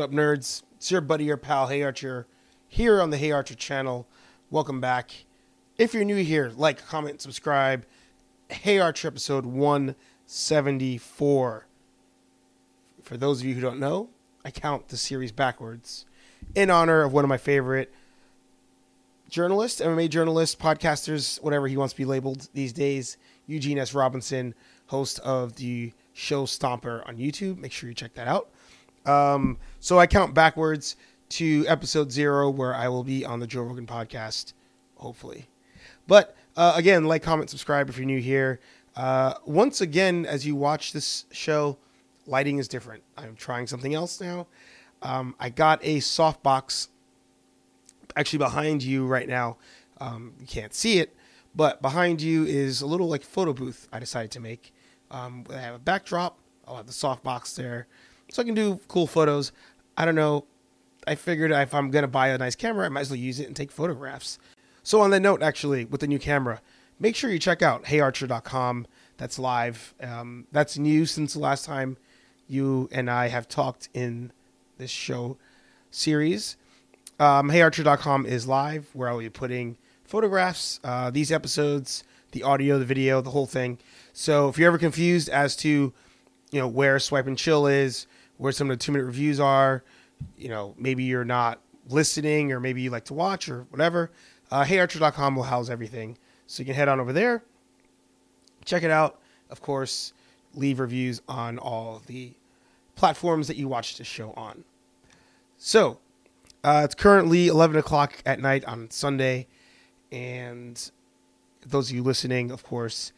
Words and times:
What 0.00 0.08
up, 0.08 0.16
nerds? 0.16 0.62
It's 0.76 0.90
your 0.90 1.02
buddy, 1.02 1.24
your 1.24 1.36
pal, 1.36 1.66
Hey 1.66 1.82
Archer, 1.82 2.26
here 2.66 3.02
on 3.02 3.10
the 3.10 3.18
Hey 3.18 3.32
Archer 3.32 3.54
channel. 3.54 4.08
Welcome 4.48 4.80
back. 4.80 5.26
If 5.76 5.92
you're 5.92 6.04
new 6.04 6.24
here, 6.24 6.50
like, 6.56 6.86
comment, 6.86 7.20
subscribe. 7.20 7.84
Hey 8.48 8.78
Archer 8.78 9.08
episode 9.08 9.44
174. 9.44 11.66
For 13.02 13.16
those 13.18 13.40
of 13.40 13.46
you 13.46 13.54
who 13.54 13.60
don't 13.60 13.78
know, 13.78 14.08
I 14.42 14.50
count 14.50 14.88
the 14.88 14.96
series 14.96 15.32
backwards 15.32 16.06
in 16.54 16.70
honor 16.70 17.02
of 17.02 17.12
one 17.12 17.24
of 17.24 17.28
my 17.28 17.36
favorite 17.36 17.92
journalists, 19.28 19.82
MMA 19.82 20.08
journalists, 20.08 20.56
podcasters, 20.56 21.42
whatever 21.42 21.68
he 21.68 21.76
wants 21.76 21.92
to 21.92 21.98
be 21.98 22.06
labeled 22.06 22.48
these 22.54 22.72
days, 22.72 23.18
Eugene 23.46 23.78
S. 23.78 23.92
Robinson, 23.92 24.54
host 24.86 25.20
of 25.20 25.56
the 25.56 25.92
show 26.14 26.46
Stomper 26.46 27.06
on 27.06 27.18
YouTube. 27.18 27.58
Make 27.58 27.72
sure 27.72 27.90
you 27.90 27.94
check 27.94 28.14
that 28.14 28.28
out. 28.28 28.48
Um, 29.06 29.58
so 29.78 29.98
I 29.98 30.06
count 30.06 30.34
backwards 30.34 30.96
to 31.30 31.64
episode 31.68 32.10
zero, 32.10 32.50
where 32.50 32.74
I 32.74 32.88
will 32.88 33.04
be 33.04 33.24
on 33.24 33.40
the 33.40 33.46
Joe 33.46 33.62
Rogan 33.62 33.86
podcast, 33.86 34.52
hopefully. 34.96 35.48
But 36.06 36.36
uh, 36.56 36.72
again, 36.76 37.04
like, 37.04 37.22
comment, 37.22 37.50
subscribe 37.50 37.88
if 37.88 37.96
you're 37.96 38.06
new 38.06 38.20
here. 38.20 38.60
Uh, 38.96 39.34
once 39.46 39.80
again, 39.80 40.26
as 40.26 40.46
you 40.46 40.56
watch 40.56 40.92
this 40.92 41.24
show, 41.30 41.78
lighting 42.26 42.58
is 42.58 42.68
different. 42.68 43.02
I'm 43.16 43.36
trying 43.36 43.66
something 43.66 43.94
else 43.94 44.20
now. 44.20 44.46
Um, 45.02 45.34
I 45.38 45.48
got 45.48 45.80
a 45.82 45.98
softbox 45.98 46.88
actually 48.16 48.40
behind 48.40 48.82
you 48.82 49.06
right 49.06 49.28
now. 49.28 49.56
Um, 50.00 50.34
you 50.40 50.46
can't 50.46 50.74
see 50.74 50.98
it, 50.98 51.14
but 51.54 51.80
behind 51.80 52.20
you 52.20 52.44
is 52.44 52.80
a 52.80 52.86
little 52.86 53.08
like 53.08 53.22
photo 53.22 53.52
booth 53.52 53.88
I 53.92 54.00
decided 54.00 54.30
to 54.32 54.40
make. 54.40 54.74
Um, 55.10 55.44
I 55.50 55.58
have 55.58 55.74
a 55.74 55.78
backdrop. 55.78 56.38
I'll 56.66 56.76
have 56.76 56.86
the 56.86 56.92
softbox 56.92 57.54
there 57.54 57.86
so 58.30 58.42
I 58.42 58.44
can 58.44 58.54
do 58.54 58.80
cool 58.88 59.06
photos. 59.06 59.52
I 59.96 60.04
don't 60.04 60.14
know. 60.14 60.44
I 61.06 61.14
figured 61.14 61.50
if 61.50 61.74
I'm 61.74 61.90
to 61.90 62.06
buy 62.06 62.28
a 62.28 62.38
nice 62.38 62.54
camera, 62.54 62.86
I 62.86 62.88
might 62.88 63.00
as 63.02 63.10
well 63.10 63.18
use 63.18 63.40
it 63.40 63.46
and 63.46 63.56
take 63.56 63.72
photographs. 63.72 64.38
So, 64.82 65.00
on 65.00 65.10
that 65.10 65.20
note, 65.20 65.42
actually, 65.42 65.84
with 65.84 66.00
the 66.00 66.06
new 66.06 66.18
camera, 66.18 66.60
make 66.98 67.16
sure 67.16 67.30
you 67.30 67.38
check 67.38 67.62
out 67.62 67.84
heyarcher.com. 67.84 68.86
That's 69.16 69.38
live. 69.38 69.94
Um, 70.02 70.46
that's 70.52 70.78
new 70.78 71.06
since 71.06 71.34
the 71.34 71.40
last 71.40 71.64
time 71.64 71.96
you 72.48 72.88
and 72.90 73.10
I 73.10 73.28
have 73.28 73.48
talked 73.48 73.88
in 73.94 74.32
this 74.78 74.90
show 74.90 75.36
series. 75.90 76.56
Um, 77.18 77.50
heyarcher.com 77.50 78.26
is 78.26 78.46
live 78.46 78.88
where 78.94 79.08
I'll 79.08 79.18
be 79.18 79.28
putting 79.28 79.76
photographs, 80.04 80.80
uh, 80.82 81.10
these 81.10 81.30
episodes, 81.30 82.02
the 82.32 82.42
audio, 82.42 82.78
the 82.78 82.84
video, 82.84 83.20
the 83.20 83.30
whole 83.30 83.46
thing. 83.46 83.78
So 84.12 84.48
if 84.48 84.58
you're 84.58 84.68
ever 84.68 84.78
confused 84.78 85.28
as 85.28 85.54
to, 85.56 85.92
you 86.50 86.60
know, 86.60 86.66
where 86.66 86.98
Swipe 86.98 87.26
and 87.26 87.38
Chill 87.38 87.66
is, 87.66 88.06
where 88.40 88.52
some 88.52 88.70
of 88.70 88.78
the 88.78 88.82
two 88.82 88.90
minute 88.90 89.04
reviews 89.04 89.38
are, 89.38 89.84
you 90.38 90.48
know, 90.48 90.74
maybe 90.78 91.04
you're 91.04 91.26
not 91.26 91.60
listening 91.90 92.52
or 92.52 92.58
maybe 92.58 92.80
you 92.80 92.88
like 92.88 93.04
to 93.04 93.12
watch 93.12 93.50
or 93.50 93.66
whatever, 93.68 94.10
uh, 94.50 94.64
heyarcher.com 94.64 95.36
will 95.36 95.42
house 95.42 95.68
everything. 95.68 96.16
So 96.46 96.62
you 96.62 96.64
can 96.64 96.74
head 96.74 96.88
on 96.88 97.00
over 97.00 97.12
there, 97.12 97.44
check 98.64 98.82
it 98.82 98.90
out. 98.90 99.20
Of 99.50 99.60
course, 99.60 100.14
leave 100.54 100.80
reviews 100.80 101.20
on 101.28 101.58
all 101.58 102.00
the 102.06 102.32
platforms 102.96 103.46
that 103.48 103.58
you 103.58 103.68
watch 103.68 103.98
the 103.98 104.04
show 104.04 104.32
on. 104.32 104.64
So 105.58 105.98
uh, 106.64 106.80
it's 106.84 106.94
currently 106.94 107.48
11 107.48 107.76
o'clock 107.76 108.22
at 108.24 108.40
night 108.40 108.64
on 108.64 108.90
Sunday. 108.90 109.48
And 110.10 110.90
those 111.66 111.90
of 111.90 111.96
you 111.96 112.02
listening, 112.02 112.50
of 112.50 112.64
course, 112.64 113.12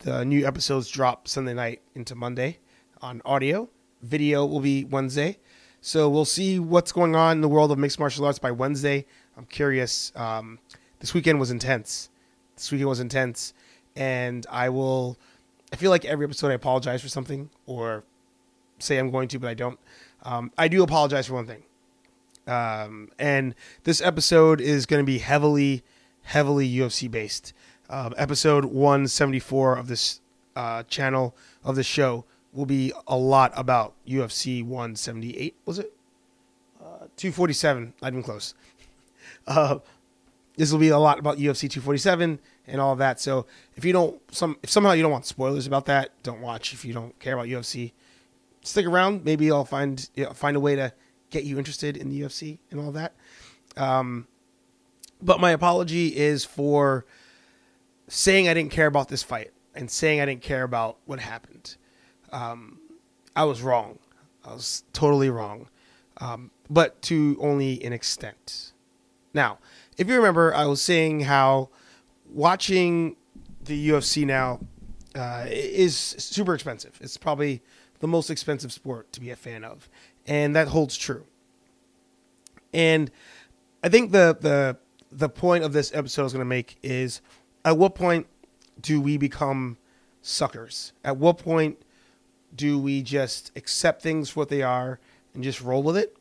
the 0.00 0.22
new 0.22 0.46
episodes 0.46 0.90
drop 0.90 1.28
Sunday 1.28 1.54
night 1.54 1.80
into 1.94 2.14
Monday 2.14 2.58
on 3.00 3.22
audio. 3.24 3.70
Video 4.02 4.44
will 4.44 4.60
be 4.60 4.84
Wednesday. 4.84 5.38
So 5.80 6.08
we'll 6.08 6.24
see 6.24 6.58
what's 6.58 6.92
going 6.92 7.14
on 7.14 7.36
in 7.36 7.40
the 7.40 7.48
world 7.48 7.70
of 7.70 7.78
mixed 7.78 7.98
martial 7.98 8.24
arts 8.24 8.38
by 8.38 8.50
Wednesday. 8.50 9.06
I'm 9.36 9.46
curious. 9.46 10.12
Um, 10.16 10.58
this 11.00 11.14
weekend 11.14 11.38
was 11.38 11.50
intense. 11.50 12.10
This 12.56 12.72
weekend 12.72 12.88
was 12.88 13.00
intense. 13.00 13.54
And 13.94 14.46
I 14.50 14.68
will, 14.68 15.16
I 15.72 15.76
feel 15.76 15.90
like 15.90 16.04
every 16.04 16.24
episode 16.24 16.50
I 16.50 16.54
apologize 16.54 17.02
for 17.02 17.08
something 17.08 17.50
or 17.66 18.04
say 18.78 18.98
I'm 18.98 19.10
going 19.10 19.28
to, 19.28 19.38
but 19.38 19.48
I 19.48 19.54
don't. 19.54 19.78
Um, 20.22 20.50
I 20.58 20.68
do 20.68 20.82
apologize 20.82 21.26
for 21.26 21.34
one 21.34 21.46
thing. 21.46 21.62
Um, 22.46 23.10
and 23.18 23.54
this 23.84 24.00
episode 24.00 24.60
is 24.60 24.86
going 24.86 25.02
to 25.02 25.06
be 25.06 25.18
heavily, 25.18 25.82
heavily 26.22 26.68
UFC 26.68 27.10
based. 27.10 27.52
Um, 27.88 28.14
episode 28.16 28.64
174 28.66 29.76
of 29.76 29.88
this 29.88 30.20
uh, 30.54 30.82
channel 30.84 31.36
of 31.64 31.76
the 31.76 31.82
show 31.82 32.24
will 32.52 32.66
be 32.66 32.92
a 33.06 33.16
lot 33.16 33.52
about 33.54 33.94
UFC 34.06 34.62
178. 34.64 35.56
Was 35.64 35.78
it? 35.78 35.92
Uh, 36.80 37.08
247. 37.16 37.94
Not 38.00 38.08
even 38.12 38.22
close. 38.22 38.54
Uh, 39.48 39.78
this 40.56 40.72
will 40.72 40.78
be 40.78 40.88
a 40.88 40.98
lot 40.98 41.18
about 41.18 41.36
UFC 41.36 41.70
247 41.70 42.40
and 42.66 42.80
all 42.80 42.96
that. 42.96 43.20
So 43.20 43.46
if 43.76 43.84
you 43.84 43.92
don't, 43.92 44.20
some 44.32 44.56
if 44.62 44.70
somehow 44.70 44.92
you 44.92 45.02
don't 45.02 45.12
want 45.12 45.26
spoilers 45.26 45.66
about 45.66 45.86
that, 45.86 46.10
don't 46.22 46.40
watch. 46.40 46.72
If 46.72 46.84
you 46.84 46.92
don't 46.92 47.16
care 47.20 47.34
about 47.34 47.46
UFC, 47.46 47.92
stick 48.62 48.86
around. 48.86 49.24
Maybe 49.24 49.50
I'll 49.50 49.64
find 49.64 50.08
you 50.14 50.24
know, 50.24 50.32
find 50.32 50.56
a 50.56 50.60
way 50.60 50.74
to 50.76 50.92
get 51.30 51.44
you 51.44 51.58
interested 51.58 51.96
in 51.96 52.08
the 52.08 52.22
UFC 52.22 52.58
and 52.70 52.80
all 52.80 52.92
that. 52.92 53.14
Um, 53.76 54.26
but 55.22 55.40
my 55.40 55.50
apology 55.50 56.16
is 56.16 56.44
for 56.44 57.04
saying 58.08 58.48
I 58.48 58.54
didn't 58.54 58.72
care 58.72 58.86
about 58.86 59.08
this 59.08 59.22
fight 59.22 59.52
and 59.74 59.90
saying 59.90 60.20
I 60.20 60.26
didn't 60.26 60.42
care 60.42 60.62
about 60.62 60.98
what 61.04 61.20
happened. 61.20 61.76
Um, 62.32 62.78
I 63.34 63.44
was 63.44 63.62
wrong. 63.62 63.98
I 64.44 64.52
was 64.52 64.84
totally 64.92 65.28
wrong, 65.28 65.68
um, 66.18 66.50
but 66.70 67.00
to 67.02 67.36
only 67.40 67.82
an 67.84 67.92
extent. 67.92 68.72
Now, 69.34 69.58
if 69.98 70.08
you 70.08 70.16
remember, 70.16 70.54
I 70.54 70.66
was 70.66 70.80
saying 70.80 71.20
how 71.20 71.68
watching 72.30 73.16
the 73.64 73.90
UFC 73.90 74.24
now 74.24 74.60
uh, 75.14 75.46
is 75.48 75.96
super 75.96 76.54
expensive. 76.54 76.98
It's 77.00 77.16
probably 77.16 77.62
the 78.00 78.06
most 78.06 78.30
expensive 78.30 78.72
sport 78.72 79.12
to 79.12 79.20
be 79.20 79.30
a 79.30 79.36
fan 79.36 79.64
of, 79.64 79.88
and 80.26 80.54
that 80.54 80.68
holds 80.68 80.96
true. 80.96 81.24
And 82.72 83.10
I 83.82 83.88
think 83.88 84.12
the 84.12 84.36
the 84.40 84.76
the 85.10 85.28
point 85.28 85.64
of 85.64 85.72
this 85.72 85.92
episode 85.94 86.22
I 86.22 86.24
was 86.24 86.32
going 86.32 86.44
to 86.44 86.48
make 86.48 86.78
is 86.82 87.20
at 87.64 87.76
what 87.76 87.94
point 87.94 88.26
do 88.80 89.00
we 89.00 89.16
become 89.16 89.78
suckers? 90.22 90.92
At 91.04 91.16
what 91.16 91.38
point 91.38 91.78
do 92.54 92.78
we 92.78 93.02
just 93.02 93.52
accept 93.56 94.02
things 94.02 94.30
for 94.30 94.40
what 94.40 94.48
they 94.48 94.62
are 94.62 94.98
and 95.34 95.42
just 95.42 95.60
roll 95.60 95.82
with 95.82 95.96
it? 95.96 96.16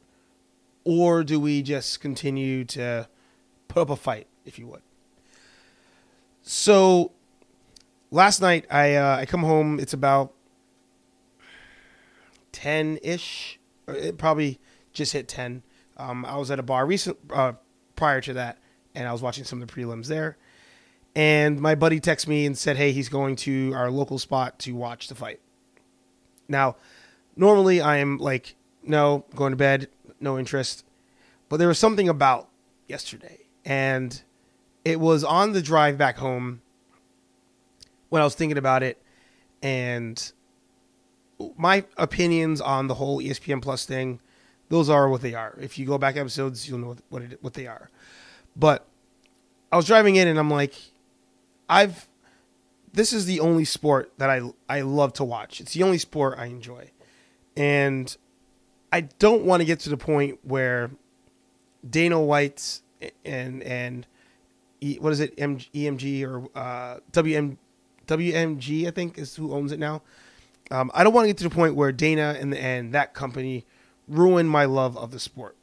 Or 0.83 1.23
do 1.23 1.39
we 1.39 1.61
just 1.61 1.99
continue 1.99 2.63
to 2.65 3.07
put 3.67 3.81
up 3.81 3.89
a 3.89 3.95
fight, 3.95 4.27
if 4.45 4.59
you 4.59 4.67
would? 4.67 4.81
So 6.43 7.11
last 8.11 8.39
night 8.41 8.65
I 8.69 8.95
uh, 8.95 9.17
I 9.17 9.25
come 9.25 9.41
home. 9.41 9.79
It's 9.79 9.93
about 9.93 10.33
ten 12.51 12.99
ish. 13.01 13.59
It 13.87 14.17
probably 14.17 14.59
just 14.93 15.13
hit 15.13 15.27
ten. 15.27 15.63
Um, 15.97 16.25
I 16.25 16.37
was 16.37 16.51
at 16.51 16.59
a 16.59 16.63
bar 16.63 16.85
recent 16.85 17.17
uh, 17.31 17.53
prior 17.95 18.21
to 18.21 18.33
that, 18.33 18.59
and 18.93 19.07
I 19.07 19.11
was 19.11 19.21
watching 19.21 19.43
some 19.43 19.61
of 19.61 19.67
the 19.67 19.73
prelims 19.73 20.07
there. 20.07 20.37
And 21.15 21.59
my 21.59 21.75
buddy 21.75 21.99
texted 21.99 22.27
me 22.27 22.45
and 22.45 22.57
said, 22.57 22.77
"Hey, 22.77 22.91
he's 22.91 23.09
going 23.09 23.37
to 23.37 23.73
our 23.73 23.89
local 23.89 24.19
spot 24.19 24.59
to 24.59 24.75
watch 24.75 25.07
the 25.07 25.15
fight." 25.15 25.39
Now, 26.47 26.75
normally 27.35 27.81
I 27.81 27.97
am 27.97 28.17
like, 28.17 28.55
"No, 28.83 29.25
going 29.35 29.51
to 29.51 29.57
bed, 29.57 29.89
no 30.19 30.37
interest." 30.37 30.85
But 31.49 31.57
there 31.57 31.67
was 31.67 31.79
something 31.79 32.09
about 32.09 32.49
yesterday, 32.87 33.47
and 33.63 34.21
it 34.83 34.99
was 34.99 35.23
on 35.23 35.53
the 35.53 35.61
drive 35.61 35.97
back 35.97 36.17
home 36.17 36.61
when 38.09 38.21
I 38.21 38.25
was 38.25 38.35
thinking 38.35 38.57
about 38.57 38.83
it, 38.83 39.01
and 39.61 40.31
my 41.57 41.85
opinions 41.97 42.61
on 42.61 42.87
the 42.87 42.95
whole 42.95 43.19
ESPN 43.21 43.61
Plus 43.61 43.85
thing 43.85 44.19
those 44.69 44.89
are 44.89 45.09
what 45.09 45.21
they 45.21 45.33
are. 45.33 45.57
If 45.59 45.77
you 45.77 45.85
go 45.85 45.97
back 45.97 46.15
episodes, 46.15 46.67
you'll 46.67 46.79
know 46.79 46.95
what, 47.09 47.21
it, 47.21 47.37
what 47.41 47.53
they 47.53 47.67
are. 47.67 47.89
But 48.55 48.85
I 49.71 49.77
was 49.77 49.85
driving 49.85 50.15
in 50.15 50.27
and 50.27 50.39
I'm 50.39 50.49
like, 50.49 50.73
I've 51.69 52.07
this 52.95 53.11
is 53.13 53.25
the 53.25 53.39
only 53.39 53.65
sport 53.65 54.11
that 54.17 54.29
I 54.29 54.41
I 54.67 54.81
love 54.81 55.13
to 55.13 55.23
watch. 55.23 55.59
It's 55.59 55.73
the 55.73 55.83
only 55.83 55.97
sport 55.97 56.39
I 56.39 56.45
enjoy, 56.45 56.91
and 57.55 58.15
I 58.91 59.01
don't 59.01 59.43
want 59.43 59.61
to 59.61 59.65
get 59.65 59.81
to 59.81 59.89
the 59.89 59.97
point 59.97 60.39
where 60.43 60.91
Dana 61.87 62.19
White 62.19 62.79
and 63.23 63.61
and 63.63 64.07
what 64.99 65.11
is 65.11 65.19
it 65.19 65.35
EMG 65.37 66.25
or 66.25 66.47
uh, 66.57 66.99
WM 67.11 67.57
WMG 68.07 68.87
I 68.87 68.91
think 68.91 69.17
is 69.17 69.35
who 69.35 69.53
owns 69.53 69.71
it 69.71 69.79
now. 69.79 70.01
Um, 70.71 70.89
I 70.93 71.03
don't 71.03 71.13
want 71.13 71.25
to 71.25 71.29
get 71.29 71.37
to 71.39 71.43
the 71.43 71.53
point 71.53 71.75
where 71.75 71.91
Dana 71.91 72.37
and 72.39 72.55
and 72.55 72.93
that 72.93 73.13
company 73.13 73.65
ruin 74.07 74.47
my 74.47 74.65
love 74.65 74.97
of 74.97 75.11
the 75.11 75.19
sport. 75.19 75.57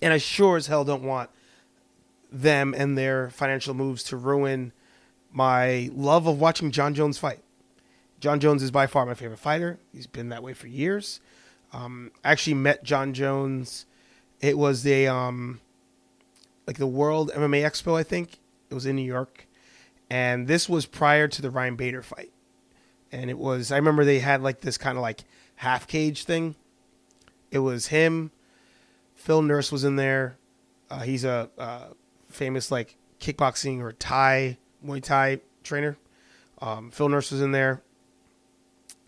And 0.00 0.12
I 0.12 0.18
sure 0.18 0.56
as 0.56 0.68
hell 0.68 0.84
don't 0.84 1.02
want 1.02 1.30
them 2.30 2.74
and 2.76 2.98
their 2.98 3.30
financial 3.30 3.74
moves 3.74 4.02
to 4.04 4.16
ruin 4.16 4.72
my 5.34 5.90
love 5.92 6.28
of 6.28 6.40
watching 6.40 6.70
Jon 6.70 6.94
Jones 6.94 7.18
fight. 7.18 7.40
Jon 8.20 8.38
Jones 8.40 8.62
is 8.62 8.70
by 8.70 8.86
far 8.86 9.04
my 9.04 9.14
favorite 9.14 9.40
fighter. 9.40 9.78
He's 9.92 10.06
been 10.06 10.28
that 10.28 10.42
way 10.42 10.54
for 10.54 10.68
years. 10.68 11.20
Um, 11.72 12.12
I 12.24 12.30
actually 12.30 12.54
met 12.54 12.84
Jon 12.84 13.12
Jones. 13.12 13.84
It 14.40 14.56
was 14.56 14.84
the 14.84 15.08
um, 15.08 15.60
like 16.68 16.78
the 16.78 16.86
World 16.86 17.32
MMA 17.34 17.62
Expo, 17.62 17.98
I 17.98 18.04
think. 18.04 18.38
It 18.70 18.74
was 18.74 18.86
in 18.86 18.94
New 18.96 19.02
York, 19.02 19.46
and 20.08 20.46
this 20.46 20.68
was 20.68 20.86
prior 20.86 21.26
to 21.28 21.42
the 21.42 21.50
Ryan 21.50 21.74
Bader 21.74 22.02
fight. 22.02 22.32
And 23.10 23.28
it 23.28 23.38
was 23.38 23.72
I 23.72 23.76
remember 23.76 24.04
they 24.04 24.20
had 24.20 24.40
like 24.40 24.60
this 24.60 24.78
kind 24.78 24.96
of 24.96 25.02
like 25.02 25.24
half 25.56 25.88
cage 25.88 26.24
thing. 26.24 26.54
It 27.50 27.58
was 27.58 27.88
him. 27.88 28.30
Phil 29.16 29.42
Nurse 29.42 29.72
was 29.72 29.82
in 29.82 29.96
there. 29.96 30.36
Uh, 30.88 31.00
he's 31.00 31.24
a 31.24 31.50
uh, 31.58 31.88
famous 32.28 32.70
like 32.70 32.96
kickboxing 33.18 33.80
or 33.80 33.92
Thai 33.92 34.58
Muay 34.84 35.02
Thai 35.02 35.40
trainer. 35.62 35.96
Um, 36.60 36.90
Phil 36.90 37.08
Nurse 37.08 37.30
was 37.30 37.40
in 37.40 37.52
there, 37.52 37.82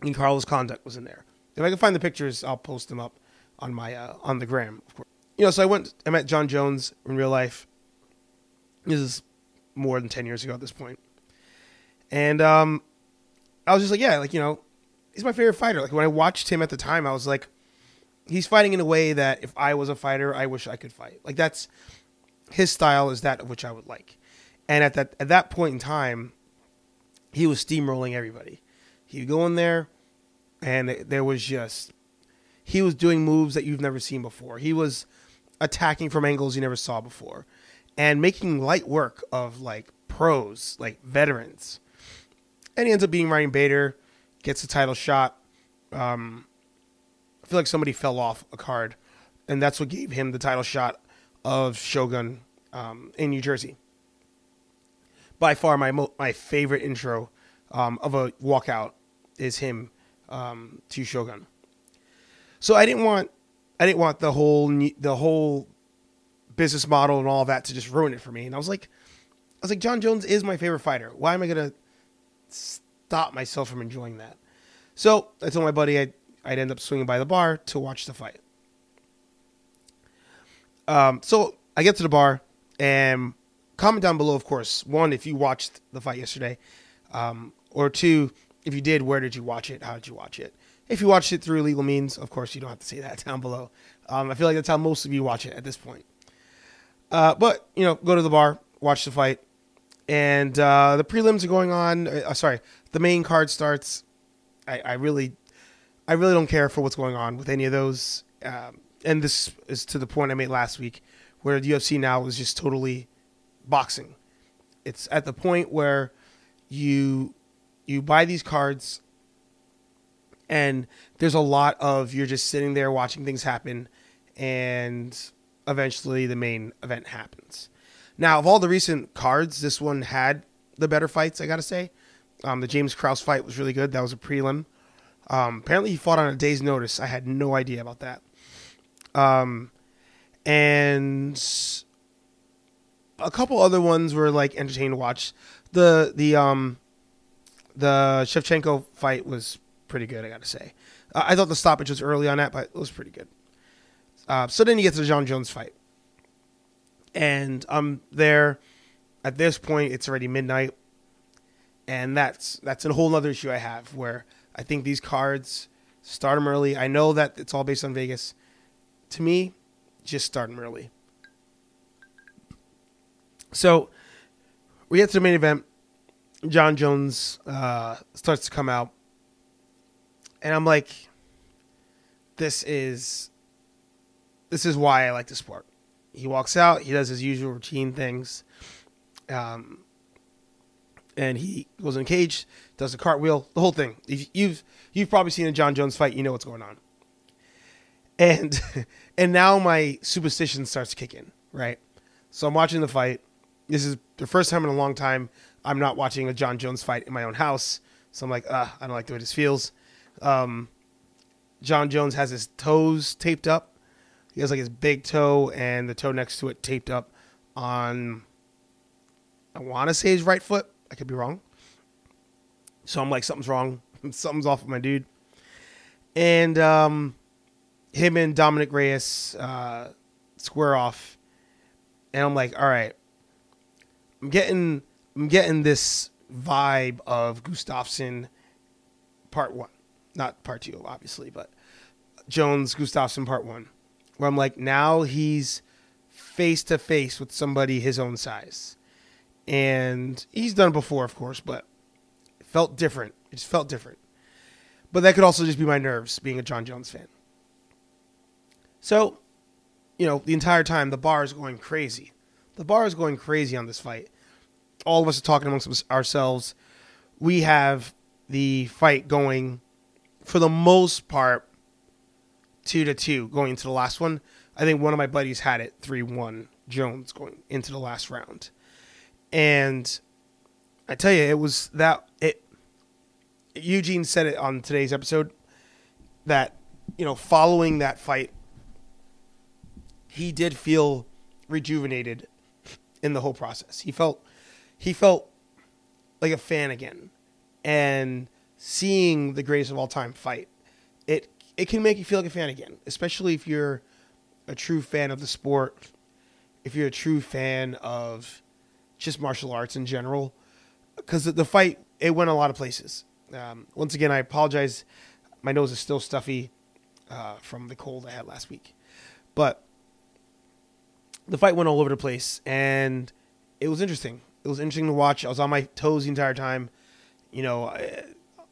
and 0.02 0.14
Carlos 0.14 0.44
Condit 0.44 0.81
was 0.84 0.96
in 0.96 1.05
there. 1.05 1.25
If 1.55 1.62
I 1.62 1.69
can 1.69 1.78
find 1.78 1.94
the 1.94 2.00
pictures, 2.00 2.44
I'll 2.44 2.56
post 2.56 2.88
them 2.88 3.00
up 3.00 3.14
on 3.58 3.73
my 3.73 3.94
uh, 3.94 4.17
on 4.23 4.38
the 4.38 4.46
gram. 4.46 4.82
Of 4.88 4.94
course, 4.94 5.08
you 5.38 5.44
know. 5.44 5.50
So 5.50 5.62
I 5.62 5.67
went. 5.67 5.94
I 6.05 6.11
met 6.11 6.26
Jon 6.26 6.49
Jones 6.49 6.93
in 7.06 7.17
real 7.17 7.31
life. 7.31 7.67
This 8.84 9.00
is 9.00 9.23
more 9.75 10.00
than 10.00 10.08
ten 10.08 10.26
years 10.26 10.44
ago 10.44 10.55
at 10.55 10.61
this 10.61 10.73
point. 10.73 10.99
point, 10.99 11.00
and 12.11 12.40
um, 12.40 12.82
I 13.67 13.75
was 13.75 13.82
just 13.82 13.90
like, 13.90 14.00
yeah, 14.00 14.19
like 14.19 14.34
you 14.34 14.40
know, 14.40 14.61
he's 15.14 15.25
my 15.25 15.32
favorite 15.32 15.55
fighter. 15.55 15.81
Like 15.81 15.93
when 15.93 16.05
I 16.05 16.08
watched 16.08 16.50
him 16.50 16.62
at 16.62 16.70
the 16.70 16.76
time, 16.76 17.06
I 17.06 17.12
was 17.12 17.26
like, 17.26 17.49
he's 18.26 18.46
fighting 18.46 18.72
in 18.72 18.81
a 18.81 18.84
way 18.84 19.12
that 19.12 19.43
if 19.43 19.52
I 19.56 19.75
was 19.75 19.88
a 19.88 19.96
fighter, 19.96 20.34
I 20.34 20.46
wish 20.46 20.67
I 20.67 20.76
could 20.76 20.93
fight. 20.93 21.20
Like 21.25 21.37
that's 21.37 21.69
his 22.50 22.70
style 22.70 23.11
is 23.11 23.22
that 23.22 23.40
of 23.40 23.49
which 23.49 23.64
I 23.64 23.72
would 23.72 23.87
like. 23.87 24.19
And 24.68 24.82
at 24.82 24.94
that 24.94 25.14
at 25.20 25.28
that 25.28 25.50
point 25.50 25.74
in 25.74 25.78
time, 25.78 26.32
he 27.32 27.46
was 27.46 27.64
steamrolling 27.64 28.14
everybody. 28.14 28.62
He'd 29.04 29.28
go 29.28 29.46
in 29.46 29.54
there, 29.54 29.88
and 30.60 30.88
there 30.88 31.24
was 31.24 31.44
just 31.44 31.92
he 32.64 32.82
was 32.82 32.94
doing 32.94 33.24
moves 33.24 33.54
that 33.54 33.64
you've 33.64 33.80
never 33.80 34.00
seen 34.00 34.22
before. 34.22 34.58
He 34.58 34.72
was 34.72 35.06
attacking 35.60 36.10
from 36.10 36.24
angles 36.24 36.56
you 36.56 36.60
never 36.60 36.76
saw 36.76 37.00
before, 37.00 37.46
and 37.96 38.20
making 38.20 38.60
light 38.60 38.88
work 38.88 39.22
of 39.30 39.60
like 39.60 39.88
pros, 40.08 40.76
like 40.80 41.02
veterans. 41.04 41.78
And 42.76 42.86
he 42.86 42.92
ends 42.92 43.04
up 43.04 43.10
being 43.10 43.30
Ryan 43.30 43.50
Bader, 43.50 43.96
gets 44.42 44.62
the 44.62 44.69
title 44.69 44.94
shot. 44.94 45.38
Um, 45.92 46.46
I 47.44 47.46
feel 47.46 47.58
like 47.58 47.66
somebody 47.69 47.92
fell 47.92 48.19
off 48.19 48.44
a 48.52 48.56
card, 48.56 48.96
and 49.46 49.62
that's 49.62 49.78
what 49.78 49.88
gave 49.88 50.10
him 50.10 50.32
the 50.32 50.38
title 50.38 50.64
shot 50.64 51.00
of 51.44 51.78
Shogun 51.78 52.40
um, 52.72 53.12
in 53.16 53.30
New 53.30 53.40
Jersey. 53.40 53.76
By 55.38 55.54
far, 55.54 55.76
my 55.76 55.92
mo- 55.92 56.12
my 56.18 56.32
favorite 56.32 56.82
intro 56.82 57.30
um, 57.72 57.98
of 58.02 58.14
a 58.14 58.32
walkout 58.32 58.92
is 59.38 59.58
him 59.58 59.90
um, 60.28 60.80
to 60.90 61.04
Shogun. 61.04 61.46
So 62.60 62.74
I 62.74 62.86
didn't 62.86 63.04
want 63.04 63.30
I 63.78 63.86
didn't 63.86 63.98
want 63.98 64.18
the 64.18 64.32
whole 64.32 64.68
the 64.68 65.16
whole 65.16 65.68
business 66.56 66.86
model 66.86 67.18
and 67.18 67.28
all 67.28 67.44
that 67.44 67.64
to 67.66 67.74
just 67.74 67.90
ruin 67.90 68.14
it 68.14 68.20
for 68.20 68.32
me. 68.32 68.46
And 68.46 68.54
I 68.54 68.58
was 68.58 68.68
like, 68.68 68.88
I 69.56 69.58
was 69.62 69.70
like, 69.70 69.78
Jon 69.78 70.00
Jones 70.00 70.24
is 70.24 70.42
my 70.42 70.56
favorite 70.56 70.80
fighter. 70.80 71.12
Why 71.16 71.34
am 71.34 71.42
I 71.42 71.46
gonna 71.46 71.72
stop 72.48 73.34
myself 73.34 73.68
from 73.68 73.82
enjoying 73.82 74.18
that? 74.18 74.36
So 74.94 75.28
I 75.42 75.50
told 75.50 75.64
my 75.64 75.70
buddy 75.70 75.98
I'd, 75.98 76.14
I'd 76.44 76.58
end 76.58 76.70
up 76.70 76.80
swinging 76.80 77.06
by 77.06 77.18
the 77.18 77.26
bar 77.26 77.58
to 77.58 77.78
watch 77.78 78.06
the 78.06 78.14
fight. 78.14 78.40
Um, 80.88 81.20
so 81.22 81.56
I 81.76 81.82
get 81.82 81.96
to 81.96 82.02
the 82.02 82.08
bar 82.08 82.40
and 82.78 83.34
comment 83.76 84.02
down 84.02 84.17
below, 84.17 84.34
of 84.34 84.44
course. 84.44 84.84
One, 84.87 85.12
if 85.12 85.26
you 85.26 85.37
watched 85.37 85.81
the 85.93 86.00
fight 86.00 86.19
yesterday, 86.19 86.58
um, 87.12 87.52
or 87.70 87.90
two, 87.90 88.32
if 88.64 88.75
you 88.75 88.81
did, 88.81 89.02
where 89.02 89.20
did 89.20 89.34
you 89.34 89.43
watch 89.43 89.70
it? 89.70 89.82
How 89.82 89.94
did 89.94 90.06
you 90.06 90.14
watch 90.14 90.40
it? 90.40 90.55
If 90.88 91.00
you 91.00 91.08
watched 91.08 91.32
it 91.32 91.43
through 91.43 91.62
legal 91.62 91.82
means, 91.82 92.17
of 92.17 92.31
course, 92.31 92.55
you 92.55 92.61
don't 92.61 92.70
have 92.70 92.78
to 92.78 92.87
say 92.87 93.00
that 93.00 93.25
down 93.25 93.40
below. 93.40 93.70
Um, 94.08 94.31
I 94.31 94.34
feel 94.34 94.46
like 94.46 94.56
that's 94.56 94.69
how 94.69 94.76
most 94.76 95.05
of 95.05 95.12
you 95.12 95.23
watch 95.23 95.46
it 95.46 95.55
at 95.55 95.64
this 95.64 95.76
point. 95.76 96.05
Uh, 97.11 97.34
but 97.34 97.69
you 97.76 97.84
know, 97.84 97.94
go 97.94 98.17
to 98.17 98.23
the 98.23 98.31
bar, 98.31 98.58
watch 98.81 99.05
the 99.05 99.11
fight, 99.11 99.40
and 100.08 100.58
uh, 100.58 100.96
the 100.96 101.05
prelims 101.05 101.44
are 101.44 101.49
going 101.49 101.70
on. 101.70 102.08
Uh, 102.08 102.34
sorry, 102.34 102.61
the 102.93 102.99
main 102.99 103.22
card 103.22 103.50
starts. 103.50 104.02
I, 104.67 104.81
I, 104.81 104.93
really, 104.94 105.32
I 106.08 106.14
really 106.14 106.34
don't 106.34 106.49
care 106.49 106.69
for 106.69 106.81
what's 106.81 106.96
going 106.96 107.14
on 107.14 107.37
with 107.37 107.49
any 107.49 107.64
of 107.64 107.72
those. 107.72 108.25
Um, 108.44 108.81
and 109.05 109.22
this 109.22 109.52
is 109.69 109.84
to 109.87 109.99
the 109.99 110.06
point 110.06 110.32
I 110.32 110.34
made 110.34 110.49
last 110.49 110.81
week, 110.81 111.02
where 111.43 111.61
the 111.61 111.70
UFC 111.70 111.99
now 112.00 112.26
is 112.26 112.37
just 112.37 112.56
totally 112.56 113.06
boxing. 113.66 114.14
It's 114.84 115.08
at 115.10 115.24
the 115.24 115.32
point 115.32 115.72
where 115.72 116.12
you 116.68 117.34
you 117.86 118.02
buy 118.02 118.24
these 118.24 118.42
cards 118.42 119.00
and 120.48 120.86
there's 121.18 121.34
a 121.34 121.40
lot 121.40 121.76
of 121.80 122.14
you're 122.14 122.26
just 122.26 122.48
sitting 122.48 122.74
there 122.74 122.90
watching 122.90 123.24
things 123.24 123.42
happen 123.42 123.88
and 124.36 125.30
eventually 125.66 126.26
the 126.26 126.36
main 126.36 126.72
event 126.82 127.08
happens. 127.08 127.68
Now, 128.18 128.38
of 128.38 128.46
all 128.46 128.58
the 128.58 128.68
recent 128.68 129.14
cards, 129.14 129.60
this 129.60 129.80
one 129.80 130.02
had 130.02 130.44
the 130.78 130.88
better 130.88 131.08
fights, 131.08 131.40
I 131.40 131.46
got 131.46 131.56
to 131.56 131.62
say. 131.62 131.90
Um, 132.44 132.60
the 132.60 132.66
James 132.66 132.94
Krause 132.94 133.20
fight 133.20 133.44
was 133.44 133.58
really 133.58 133.72
good. 133.72 133.92
That 133.92 134.00
was 134.00 134.12
a 134.12 134.16
prelim. 134.16 134.66
Um, 135.28 135.62
apparently, 135.64 135.90
he 135.90 135.96
fought 135.96 136.19
on 136.19 136.28
a 136.28 136.36
day's 136.36 136.62
notice. 136.62 137.00
I 137.00 137.06
had 137.06 137.26
no 137.26 137.54
idea 137.54 137.80
about 137.80 138.00
that. 138.00 138.22
Um, 139.14 139.70
and 140.44 141.36
a 143.18 143.30
couple 143.30 143.60
other 143.60 143.80
ones 143.80 144.14
were 144.14 144.30
like 144.30 144.54
entertaining 144.56 144.90
to 144.90 144.96
watch. 144.96 145.32
The 145.72 146.12
the 146.14 146.36
um 146.36 146.78
the 147.74 148.22
Shevchenko 148.24 148.84
fight 148.94 149.26
was 149.26 149.58
pretty 149.88 150.06
good, 150.06 150.24
I 150.24 150.28
got 150.28 150.42
to 150.42 150.48
say. 150.48 150.72
Uh, 151.14 151.24
I 151.26 151.36
thought 151.36 151.48
the 151.48 151.56
stoppage 151.56 151.90
was 151.90 152.02
early 152.02 152.28
on 152.28 152.38
that, 152.38 152.52
but 152.52 152.64
it 152.64 152.74
was 152.74 152.90
pretty 152.90 153.10
good. 153.10 153.28
Uh, 154.28 154.48
so 154.48 154.64
then 154.64 154.78
you 154.78 154.82
get 154.82 154.94
to 154.94 155.00
the 155.00 155.06
Jon 155.06 155.26
Jones 155.26 155.50
fight, 155.50 155.72
and 157.14 157.64
I'm 157.68 158.00
there. 158.10 158.58
At 159.24 159.38
this 159.38 159.58
point, 159.58 159.92
it's 159.92 160.08
already 160.08 160.28
midnight, 160.28 160.72
and 161.88 162.16
that's 162.16 162.60
that's 162.62 162.84
a 162.84 162.92
whole 162.92 163.14
other 163.14 163.30
issue 163.30 163.50
I 163.50 163.56
have 163.56 163.94
where 163.94 164.24
I 164.54 164.62
think 164.62 164.84
these 164.84 165.00
cards 165.00 165.69
start 166.02 166.36
them 166.36 166.46
early. 166.46 166.76
I 166.76 166.86
know 166.86 167.12
that 167.12 167.34
it's 167.36 167.52
all 167.52 167.64
based 167.64 167.84
on 167.84 167.92
Vegas. 167.92 168.34
To 169.10 169.22
me, 169.22 169.52
just 170.05 170.26
start 170.26 170.50
them 170.50 170.58
early. 170.60 170.91
So 173.56 173.89
we 174.89 174.98
get 174.98 175.08
to 175.10 175.15
the 175.15 175.20
main 175.20 175.34
event. 175.34 175.65
Jon 176.46 176.77
Jones 176.77 177.39
uh, 177.46 177.96
starts 178.15 178.44
to 178.44 178.51
come 178.51 178.69
out, 178.69 178.91
and 180.43 180.55
I'm 180.55 180.65
like, 180.65 181.08
"This 182.36 182.63
is, 182.65 183.31
this 184.51 184.67
is 184.67 184.77
why 184.77 185.06
I 185.06 185.13
like 185.13 185.27
the 185.27 185.34
sport." 185.34 185.65
He 186.13 186.27
walks 186.27 186.56
out. 186.56 186.82
He 186.82 186.93
does 186.93 187.08
his 187.08 187.22
usual 187.22 187.53
routine 187.53 187.93
things, 187.93 188.44
um, 189.31 189.79
and 191.17 191.39
he 191.39 191.67
goes 191.82 191.96
in 191.96 192.05
the 192.05 192.08
cage, 192.08 192.46
does 192.77 192.93
a 192.93 192.98
cartwheel, 192.98 193.48
the 193.55 193.60
whole 193.60 193.72
thing. 193.72 193.96
You've 194.06 194.63
you've 194.93 195.10
probably 195.10 195.31
seen 195.31 195.46
a 195.46 195.53
Jon 195.53 195.75
Jones 195.75 195.96
fight. 195.96 196.13
You 196.13 196.22
know 196.22 196.32
what's 196.32 196.44
going 196.44 196.63
on, 196.63 196.77
and 198.19 198.60
and 199.19 199.32
now 199.32 199.58
my 199.58 199.98
superstition 200.03 200.67
starts 200.67 200.93
kicking. 200.93 201.32
Right, 201.53 201.79
so 202.31 202.46
I'm 202.46 202.55
watching 202.55 202.82
the 202.82 202.89
fight. 202.89 203.22
This 203.69 203.85
is 203.85 203.96
the 204.17 204.27
first 204.27 204.51
time 204.51 204.65
in 204.65 204.70
a 204.70 204.75
long 204.75 204.94
time 204.94 205.29
I'm 205.65 205.79
not 205.79 205.96
watching 205.96 206.29
a 206.29 206.35
Jon 206.35 206.58
Jones 206.58 206.82
fight 206.82 207.03
in 207.05 207.13
my 207.13 207.25
own 207.25 207.35
house. 207.35 207.81
So 208.13 208.25
I'm 208.25 208.31
like, 208.31 208.49
uh, 208.49 208.69
I 208.81 208.87
don't 208.87 208.94
like 208.94 209.06
the 209.06 209.15
way 209.15 209.19
this 209.19 209.32
feels. 209.32 209.73
Um, 210.23 210.69
Jon 211.61 211.91
Jones 211.91 212.15
has 212.15 212.31
his 212.31 212.49
toes 212.56 213.15
taped 213.15 213.49
up. 213.49 213.73
He 214.32 214.41
has 214.41 214.51
like 214.51 214.61
his 214.61 214.69
big 214.69 215.03
toe 215.03 215.51
and 215.51 215.89
the 215.89 215.94
toe 215.94 216.13
next 216.13 216.39
to 216.39 216.49
it 216.49 216.63
taped 216.63 216.91
up 216.91 217.11
on, 217.56 218.23
I 219.55 219.61
want 219.61 219.89
to 219.89 219.94
say 219.94 220.11
his 220.11 220.23
right 220.23 220.43
foot. 220.43 220.70
I 220.91 220.94
could 220.94 221.06
be 221.06 221.15
wrong. 221.15 221.41
So 222.85 223.03
I'm 223.03 223.11
like, 223.11 223.25
something's 223.25 223.49
wrong. 223.49 223.82
something's 224.11 224.46
off 224.46 224.61
with 224.61 224.69
my 224.69 224.79
dude. 224.79 225.05
And 226.15 226.58
um, 226.58 227.15
him 227.93 228.17
and 228.17 228.37
Dominic 228.37 228.73
Reyes 228.73 229.35
uh, 229.39 229.93
square 230.37 230.77
off. 230.77 231.19
And 232.13 232.23
I'm 232.23 232.35
like, 232.35 232.58
all 232.58 232.69
right, 232.69 232.94
I'm 234.23 234.31
getting 234.31 234.82
I'm 235.15 235.29
getting 235.29 235.63
this 235.63 236.11
vibe 236.32 237.01
of 237.06 237.43
Gustafsson 237.43 238.29
part 239.31 239.55
one, 239.55 239.69
not 240.15 240.43
part 240.44 240.63
two, 240.63 240.82
obviously, 240.85 241.31
but 241.31 241.51
Jones 242.29 242.75
Gustafsson 242.75 243.27
part 243.27 243.44
one, 243.44 243.69
where 244.17 244.29
I'm 244.29 244.37
like, 244.37 244.58
now 244.58 245.03
he's 245.03 245.63
face 246.08 246.65
to 246.65 246.79
face 246.79 247.20
with 247.20 247.32
somebody 247.32 247.81
his 247.81 247.99
own 247.99 248.17
size, 248.17 248.77
and 249.46 250.25
he's 250.32 250.55
done 250.55 250.73
before, 250.73 251.05
of 251.05 251.15
course, 251.15 251.41
but 251.41 251.65
it 252.41 252.46
felt 252.46 252.77
different. 252.77 253.15
It 253.31 253.37
just 253.37 253.49
felt 253.49 253.69
different. 253.69 253.99
But 254.93 255.03
that 255.03 255.15
could 255.15 255.25
also 255.25 255.44
just 255.44 255.58
be 255.58 255.67
my 255.67 255.79
nerves 255.79 256.19
being 256.19 256.39
a 256.39 256.43
Jon 256.43 256.65
Jones 256.65 256.91
fan. 256.91 257.08
So, 258.81 259.19
you 259.99 260.06
know, 260.06 260.23
the 260.25 260.32
entire 260.32 260.63
time 260.65 260.91
the 260.91 260.96
bar 260.96 261.23
is 261.25 261.32
going 261.32 261.58
crazy. 261.58 262.13
The 262.56 262.65
bar 262.65 262.86
is 262.86 262.94
going 262.94 263.17
crazy 263.17 263.56
on 263.56 263.67
this 263.67 263.81
fight 263.81 264.08
all 264.86 265.03
of 265.03 265.08
us 265.08 265.19
are 265.19 265.22
talking 265.22 265.48
amongst 265.48 265.91
ourselves. 265.91 266.55
We 267.19 267.43
have 267.43 267.93
the 268.29 268.67
fight 268.67 269.08
going 269.08 269.60
for 270.25 270.39
the 270.39 270.48
most 270.48 271.08
part 271.08 271.46
two 272.65 272.84
to 272.84 272.94
two 272.94 273.29
going 273.29 273.51
into 273.51 273.65
the 273.65 273.70
last 273.70 274.01
one. 274.01 274.20
I 274.56 274.65
think 274.65 274.81
one 274.81 274.94
of 274.94 274.98
my 274.98 275.06
buddies 275.06 275.41
had 275.41 275.60
it 275.60 275.75
three 275.81 276.03
one 276.03 276.48
Jones 276.69 277.13
going 277.13 277.36
into 277.51 277.72
the 277.72 277.79
last 277.79 278.10
round, 278.10 278.51
and 279.32 280.01
I 280.89 280.94
tell 280.94 281.13
you, 281.13 281.22
it 281.22 281.39
was 281.39 281.69
that 281.75 282.08
it. 282.20 282.43
Eugene 283.55 284.05
said 284.05 284.27
it 284.27 284.36
on 284.36 284.60
today's 284.60 284.93
episode 284.93 285.32
that 286.27 286.55
you 286.96 287.05
know 287.05 287.15
following 287.15 287.79
that 287.79 287.98
fight, 287.98 288.31
he 290.08 290.32
did 290.32 290.56
feel 290.56 291.06
rejuvenated 291.48 292.27
in 293.06 293.15
the 293.15 293.22
whole 293.22 293.32
process. 293.32 293.81
He 293.81 293.93
felt 293.93 294.22
he 294.77 294.93
felt 294.93 295.31
like 296.20 296.32
a 296.32 296.36
fan 296.36 296.70
again, 296.70 297.10
and 297.65 298.29
seeing 298.58 299.34
the 299.34 299.43
greatest 299.43 299.70
of 299.70 299.79
all 299.79 299.86
time 299.89 300.13
fight, 300.13 300.48
it 301.06 301.31
it 301.56 301.69
can 301.69 301.82
make 301.82 301.96
you 301.96 302.05
feel 302.05 302.19
like 302.19 302.27
a 302.27 302.31
fan 302.31 302.51
again, 302.51 302.77
especially 302.86 303.32
if 303.32 303.46
you're 303.46 303.81
a 304.46 304.55
true 304.55 304.82
fan 304.82 305.10
of 305.10 305.20
the 305.20 305.27
sport, 305.27 305.89
if 306.65 306.75
you're 306.75 306.89
a 306.89 306.91
true 306.91 307.20
fan 307.20 307.75
of 307.77 308.43
just 308.98 309.20
martial 309.20 309.53
arts 309.53 309.77
in 309.77 309.86
general, 309.86 310.34
because 310.96 311.25
the 311.25 311.44
fight 311.44 311.79
it 312.01 312.15
went 312.15 312.29
a 312.29 312.34
lot 312.34 312.51
of 312.51 312.56
places. 312.56 313.05
Um, 313.32 313.67
once 313.75 313.94
again, 313.94 314.13
I 314.13 314.19
apologize. 314.19 314.84
My 315.43 315.53
nose 315.53 315.70
is 315.70 315.79
still 315.79 316.01
stuffy 316.01 316.51
uh, 317.08 317.36
from 317.36 317.69
the 317.69 317.77
cold 317.77 318.05
I 318.06 318.10
had 318.10 318.27
last 318.27 318.51
week, 318.51 318.75
but 319.34 319.63
the 321.28 321.38
fight 321.38 321.56
went 321.56 321.68
all 321.68 321.80
over 321.80 321.90
the 321.90 321.96
place, 321.96 322.40
and 322.46 323.12
it 323.60 323.68
was 323.68 323.80
interesting. 323.80 324.20
It 324.44 324.48
was 324.48 324.60
interesting 324.60 324.86
to 324.86 324.92
watch. 324.92 325.24
I 325.24 325.28
was 325.28 325.40
on 325.40 325.50
my 325.50 325.62
toes 325.74 326.04
the 326.04 326.08
entire 326.08 326.34
time. 326.34 326.70
You 327.32 327.42
know, 327.42 327.76